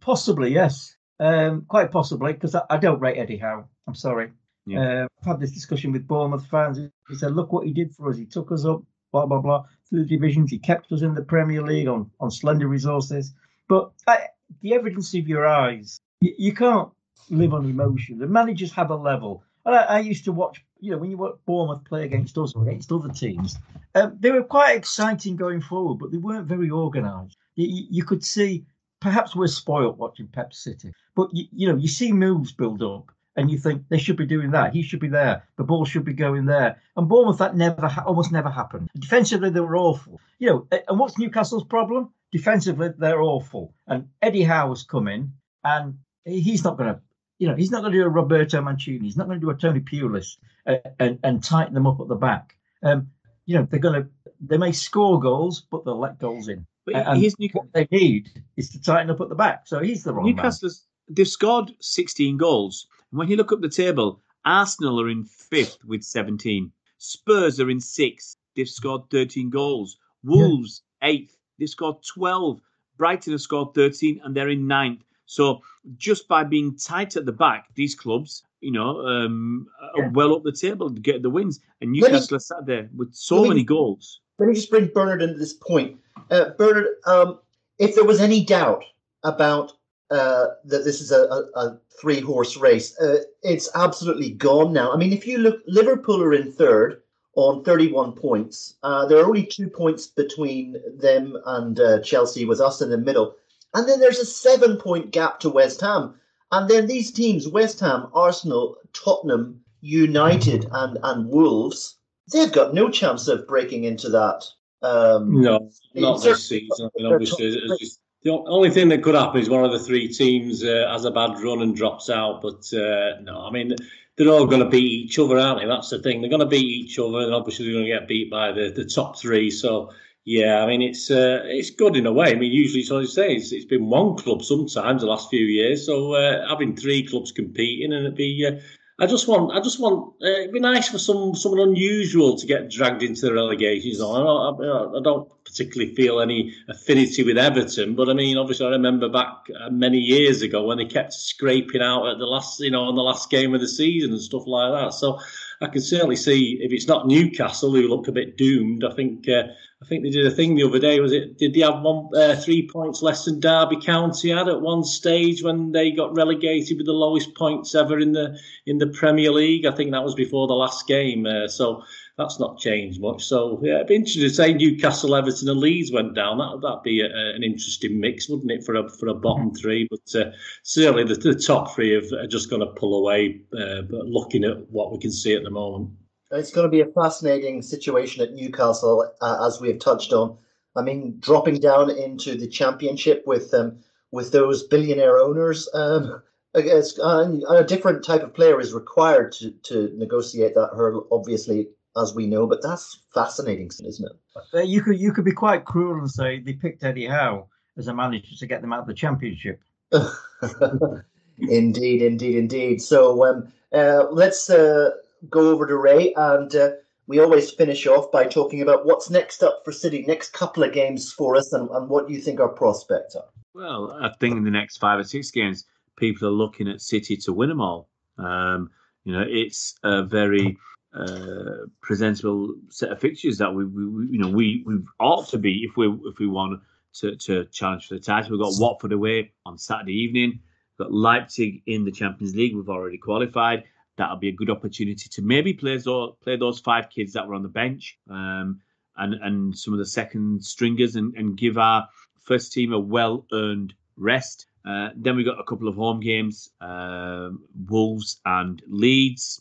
[0.00, 0.96] possibly, yes.
[1.18, 3.68] Um, quite possibly, because I, I don't rate Eddie Howe.
[3.88, 4.30] I'm sorry.
[4.66, 4.80] Yeah.
[5.04, 6.78] Uh, I've had this discussion with Bournemouth fans.
[7.08, 8.16] He said, "Look what he did for us.
[8.16, 10.50] He took us up, blah blah blah, through the divisions.
[10.50, 13.32] He kept us in the Premier League on on slender resources.
[13.68, 14.26] But I,
[14.60, 16.88] the evidence of your eyes, you, you can't
[17.30, 18.18] live on emotion.
[18.18, 19.42] The managers have a level.
[19.64, 22.54] And I, I used to watch, you know, when you watch Bournemouth play against us
[22.54, 23.56] or against other teams,
[23.96, 27.36] um, they were quite exciting going forward, but they weren't very organised.
[27.56, 28.64] You, you- could see,
[29.00, 33.50] perhaps we're spoilt watching Pep City, but you know, you see moves build up, and
[33.50, 34.72] you think they should be doing that.
[34.72, 35.44] He should be there.
[35.56, 36.80] The ball should be going there.
[36.96, 38.88] And Bournemouth, that never, ha- almost never happened.
[38.98, 40.20] Defensively, they were awful.
[40.38, 42.10] You know, and what's Newcastle's problem?
[42.32, 43.74] Defensively, they're awful.
[43.86, 45.32] And Eddie Howe's come in,
[45.64, 47.00] and he's not going to.
[47.38, 49.04] You know, he's not going to do a Roberto Mancini.
[49.04, 52.08] He's not going to do a Tony Pulis uh, and and tighten them up at
[52.08, 52.56] the back.
[52.82, 53.08] Um,
[53.44, 54.08] you know, they're going to.
[54.40, 56.66] They may score goals, but they'll let goals in.
[56.86, 57.68] But And here's Newcastle.
[57.72, 59.66] what they need is to tighten up at the back.
[59.66, 60.36] So he's the wrong man.
[60.36, 62.86] Newcastle's they've scored 16 goals.
[63.12, 66.70] And when you look up the table, Arsenal are in fifth with 17.
[66.98, 68.36] Spurs are in sixth.
[68.54, 69.98] They've scored 13 goals.
[70.24, 71.36] Wolves eighth.
[71.58, 72.60] They've scored 12.
[72.96, 75.02] Brighton have scored 13 and they're in ninth.
[75.26, 75.60] So
[75.96, 80.42] just by being tight at the back, these clubs, you know, um, are well up
[80.44, 81.60] the table to get the wins.
[81.80, 84.20] And me- Newcastle are sat there with so me- many goals.
[84.38, 85.98] Let me just bring Bernard into this point.
[86.30, 87.38] Uh, Bernard, um,
[87.78, 88.84] if there was any doubt
[89.24, 89.72] about
[90.10, 94.92] uh, that this is a, a, a three horse race, uh, it's absolutely gone now.
[94.92, 97.02] I mean, if you look, Liverpool are in third
[97.36, 98.76] on 31 points.
[98.82, 102.98] Uh, there are only two points between them and uh, Chelsea, with us in the
[102.98, 103.36] middle.
[103.74, 106.14] And then there's a seven point gap to West Ham.
[106.50, 111.98] And then these teams, West Ham, Arsenal, Tottenham, United, and, and Wolves,
[112.32, 114.44] they've got no chance of breaking into that.
[114.82, 116.88] Um, No, not this season.
[116.96, 120.08] I mean, obviously, just, the only thing that could happen is one of the three
[120.08, 122.42] teams uh, has a bad run and drops out.
[122.42, 123.76] But uh, no, I mean,
[124.16, 125.68] they're all going to beat each other, aren't they?
[125.68, 126.20] That's the thing.
[126.20, 128.72] They're going to beat each other, and obviously, they're going to get beat by the,
[128.74, 129.48] the top three.
[129.52, 129.92] So
[130.24, 132.32] Yeah, I mean it's uh, it's good in a way.
[132.32, 135.46] I mean, usually, so I say, it's, it's been one club sometimes the last few
[135.46, 135.86] years.
[135.86, 138.60] So uh, having three clubs competing, and it'd be.
[138.98, 140.14] I just want, I just want.
[140.22, 144.16] Uh, it'd be nice for some someone unusual to get dragged into the relegation zone.
[144.16, 148.70] I don't, I don't particularly feel any affinity with Everton, but I mean, obviously, I
[148.70, 152.70] remember back uh, many years ago when they kept scraping out at the last, you
[152.70, 154.94] know, on the last game of the season and stuff like that.
[154.94, 155.20] So
[155.60, 158.82] I can certainly see if it's not Newcastle who look a bit doomed.
[158.82, 159.42] I think uh,
[159.86, 160.98] I think they did a thing the other day.
[160.98, 161.38] Was it?
[161.38, 165.44] Did they have one uh, three points less than Derby County had at one stage
[165.44, 169.64] when they got relegated with the lowest points ever in the in the Premier League?
[169.64, 171.24] I think that was before the last game.
[171.24, 171.84] Uh, so
[172.18, 173.26] that's not changed much.
[173.26, 176.38] So yeah, it'd be interesting to say Newcastle, Everton, and Leeds went down.
[176.38, 179.86] That that'd be a, an interesting mix, wouldn't it, for a for a bottom three?
[179.88, 180.32] But uh,
[180.64, 183.40] certainly the, the top three have, are just going to pull away.
[183.52, 185.90] Uh, but looking at what we can see at the moment,
[186.32, 190.36] It's going to be a fascinating situation at Newcastle, uh, as we have touched on.
[190.74, 193.78] I mean, dropping down into the championship with um,
[194.10, 196.22] with those billionaire owners, um,
[196.54, 201.06] guess, uh, a different type of player is required to, to negotiate that hurdle.
[201.10, 204.40] Obviously, as we know, but that's fascinating, isn't it?
[204.54, 207.88] Uh, you could you could be quite cruel and say they picked Eddie Howe as
[207.88, 209.60] a manager to get them out of the championship.
[211.38, 212.82] indeed, indeed, indeed.
[212.82, 214.90] So um, uh, let's uh,
[215.28, 216.70] go over to Ray, and uh,
[217.06, 220.72] we always finish off by talking about what's next up for City, next couple of
[220.72, 223.28] games for us, and, and what you think our prospects are.
[223.54, 225.64] Well, I think in the next five or six games,
[225.96, 227.88] people are looking at City to win them all.
[228.18, 228.70] Um,
[229.04, 230.58] you know, it's a very
[230.94, 235.38] uh, presentable set of fixtures that we, we, we, you know, we we ought to
[235.38, 236.60] be if we if we want
[236.94, 238.32] to, to challenge for the title.
[238.32, 240.40] We've got Watford away on Saturday evening.
[240.78, 242.54] We've got Leipzig in the Champions League.
[242.54, 243.64] We've already qualified.
[243.96, 247.34] That'll be a good opportunity to maybe play those play those five kids that were
[247.34, 248.60] on the bench um,
[248.96, 251.88] and and some of the second stringers and, and give our
[252.24, 254.46] first team a well earned rest.
[254.66, 257.30] Uh, then we got a couple of home games, uh,
[257.68, 259.40] Wolves and Leeds,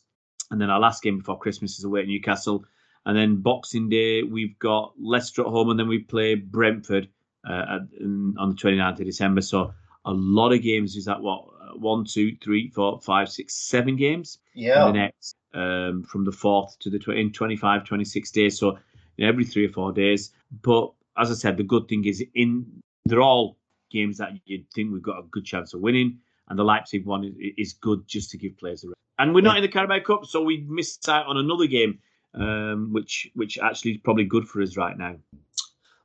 [0.52, 2.64] and then our last game before Christmas is away at Newcastle.
[3.06, 7.10] And then Boxing Day we've got Leicester at home, and then we play Brentford
[7.48, 9.42] uh, at, in, on the 29th of December.
[9.42, 9.74] So
[10.06, 10.96] a lot of games.
[10.96, 11.46] Is that what
[11.76, 14.40] one, two, three, four, five, six, seven games?
[14.54, 14.88] Yeah.
[14.88, 18.78] in the next um, from the 4th to the tw- in 25 26 days so
[19.18, 22.24] you know, every three or four days but as i said the good thing is
[22.36, 22.66] in
[23.06, 23.58] they're all
[23.92, 26.18] games that you'd think we've got a good chance of winning
[26.50, 28.98] and the leipzig one is, is good just to give players a rest.
[29.20, 32.00] and we're not in the carabao cup so we missed out on another game
[32.34, 35.16] um, which which actually is probably good for us right now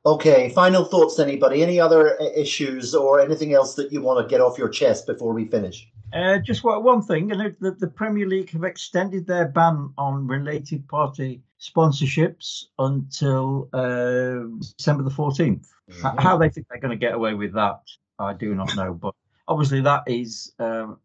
[0.05, 1.61] Okay, final thoughts, anybody?
[1.61, 5.05] Any other uh, issues or anything else that you want to get off your chest
[5.05, 5.87] before we finish?
[6.11, 10.87] Uh, just one thing, and the, the Premier League have extended their ban on related
[10.89, 14.43] party sponsorships until uh,
[14.77, 15.67] December the 14th.
[15.89, 17.81] H- How they think they're going to get away with that,
[18.19, 18.93] I do not know.
[18.93, 19.13] But
[19.47, 20.97] obviously, that is um,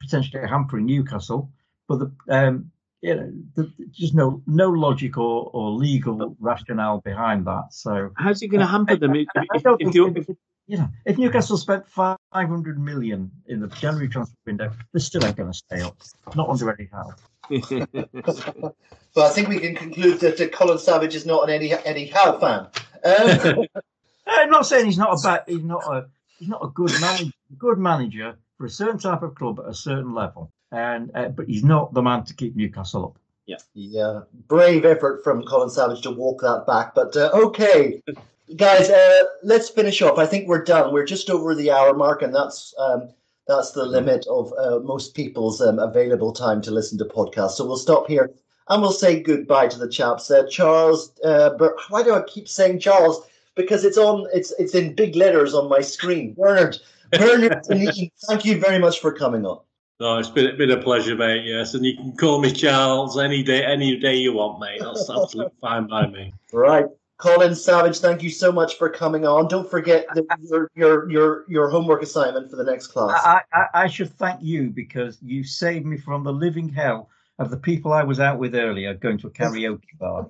[0.00, 1.50] potentially hampering Newcastle.
[1.88, 2.70] But the, um,
[3.02, 7.66] you know, the, just no no logic or, or legal rationale behind that.
[7.72, 9.44] So how's it going to hamper them if, I- I
[9.80, 10.36] if, if if-
[10.68, 15.36] you know, if Newcastle spent 500 million in the January transfer window, they still ain't
[15.36, 15.96] going to stay up.
[16.34, 17.14] Not under any Howe.
[19.14, 22.06] Well, I think we can conclude that uh, Colin Savage is not an Eddie, Eddie
[22.12, 22.66] Howe fan.
[23.04, 23.64] Um,
[24.26, 26.06] I'm not saying he's not a bad, he's not a
[26.38, 29.74] he's not a good manager, good manager for a certain type of club at a
[29.74, 33.18] certain level, and uh, but he's not the man to keep Newcastle up.
[33.46, 36.94] yeah, yeah, brave effort from Colin Savage to walk that back.
[36.94, 38.02] But uh, okay,
[38.56, 40.18] guys, uh, let's finish off.
[40.18, 40.92] I think we're done.
[40.92, 43.08] We're just over the hour mark, and that's um,
[43.46, 47.52] that's the limit of uh, most people's um, available time to listen to podcasts.
[47.52, 48.30] So we'll stop here
[48.68, 50.30] and we'll say goodbye to the chaps.
[50.30, 53.26] Uh, Charles, uh, Ber- why do I keep saying Charles?
[53.54, 54.26] Because it's on.
[54.34, 56.34] It's it's in big letters on my screen.
[56.34, 56.78] Bernard,
[57.12, 57.64] Bernard,
[58.28, 59.60] thank you very much for coming on.
[59.98, 61.44] No, it's been, been a pleasure, mate.
[61.44, 64.80] Yes, and you can call me Charles any day, any day you want, mate.
[64.80, 66.34] That's absolutely fine by me.
[66.52, 66.86] Right.
[67.18, 69.48] Colin Savage, thank you so much for coming on.
[69.48, 73.18] Don't forget the, your, your your your homework assignment for the next class.
[73.24, 77.50] I, I I should thank you because you saved me from the living hell of
[77.50, 80.28] the people I was out with earlier going to a karaoke bar.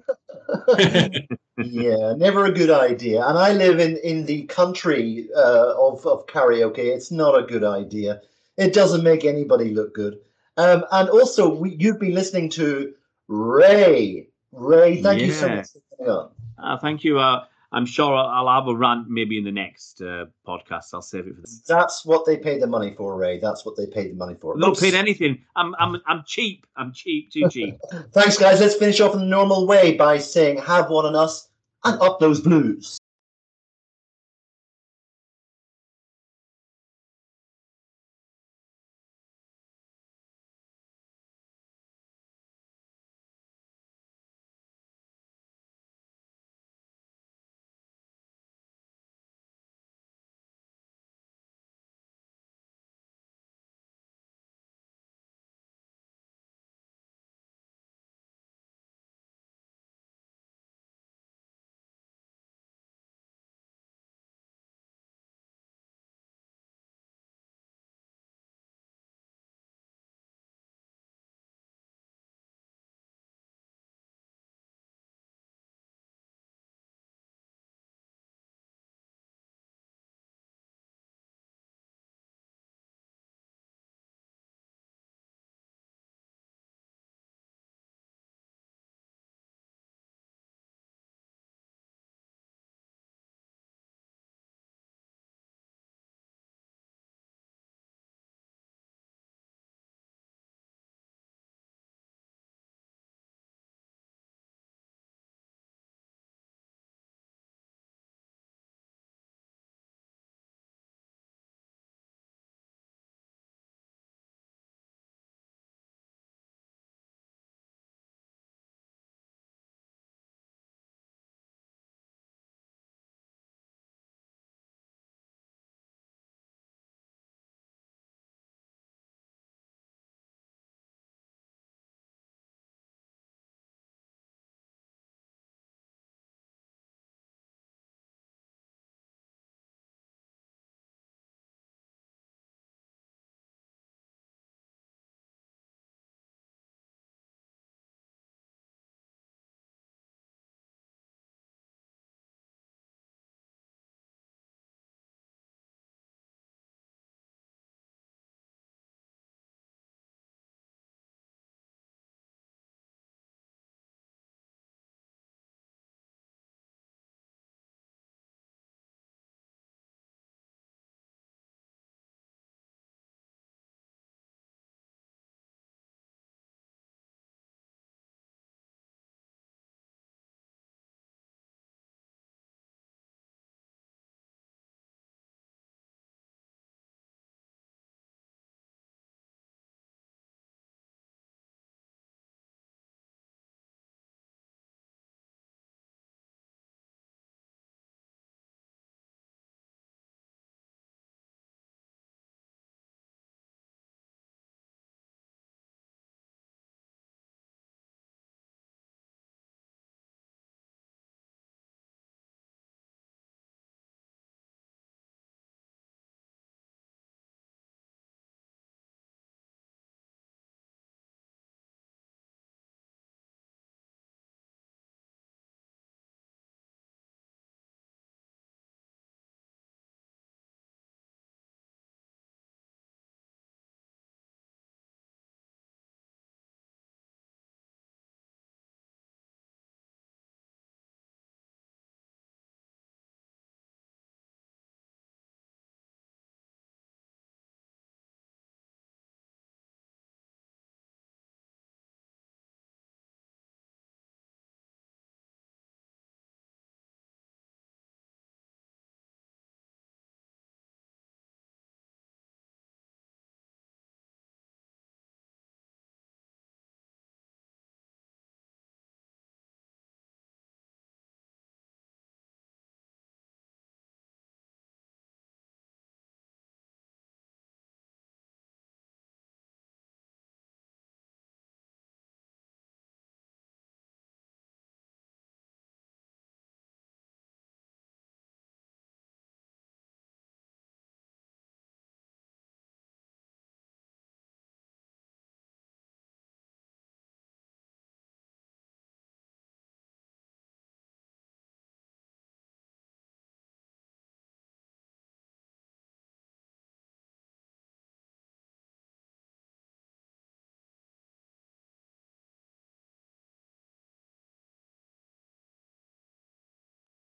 [1.59, 3.27] yeah, never a good idea.
[3.27, 6.79] And I live in in the country uh, of of karaoke.
[6.79, 8.21] It's not a good idea.
[8.57, 10.19] It doesn't make anybody look good.
[10.57, 12.95] Um, and also, we, you've been listening to
[13.29, 14.29] Ray.
[14.53, 16.31] Ray, thank you so much for coming on.
[16.59, 17.19] Uh, thank you.
[17.19, 20.95] Uh, I'm sure I'll, I'll have a rant maybe in the next uh, podcast.
[20.95, 21.61] I'll save it for the.
[21.69, 23.39] That's what they pay the money for, Ray.
[23.39, 24.57] That's what they paid the money for.
[24.57, 24.81] Oops.
[24.81, 25.43] pay anything.
[25.57, 26.67] I'm I'm I'm cheap.
[26.77, 27.31] I'm cheap.
[27.33, 27.77] Too cheap.
[28.13, 28.61] Thanks, guys.
[28.61, 31.49] Let's finish off in the normal way by saying, "Have one on us
[31.85, 32.99] and up those blues.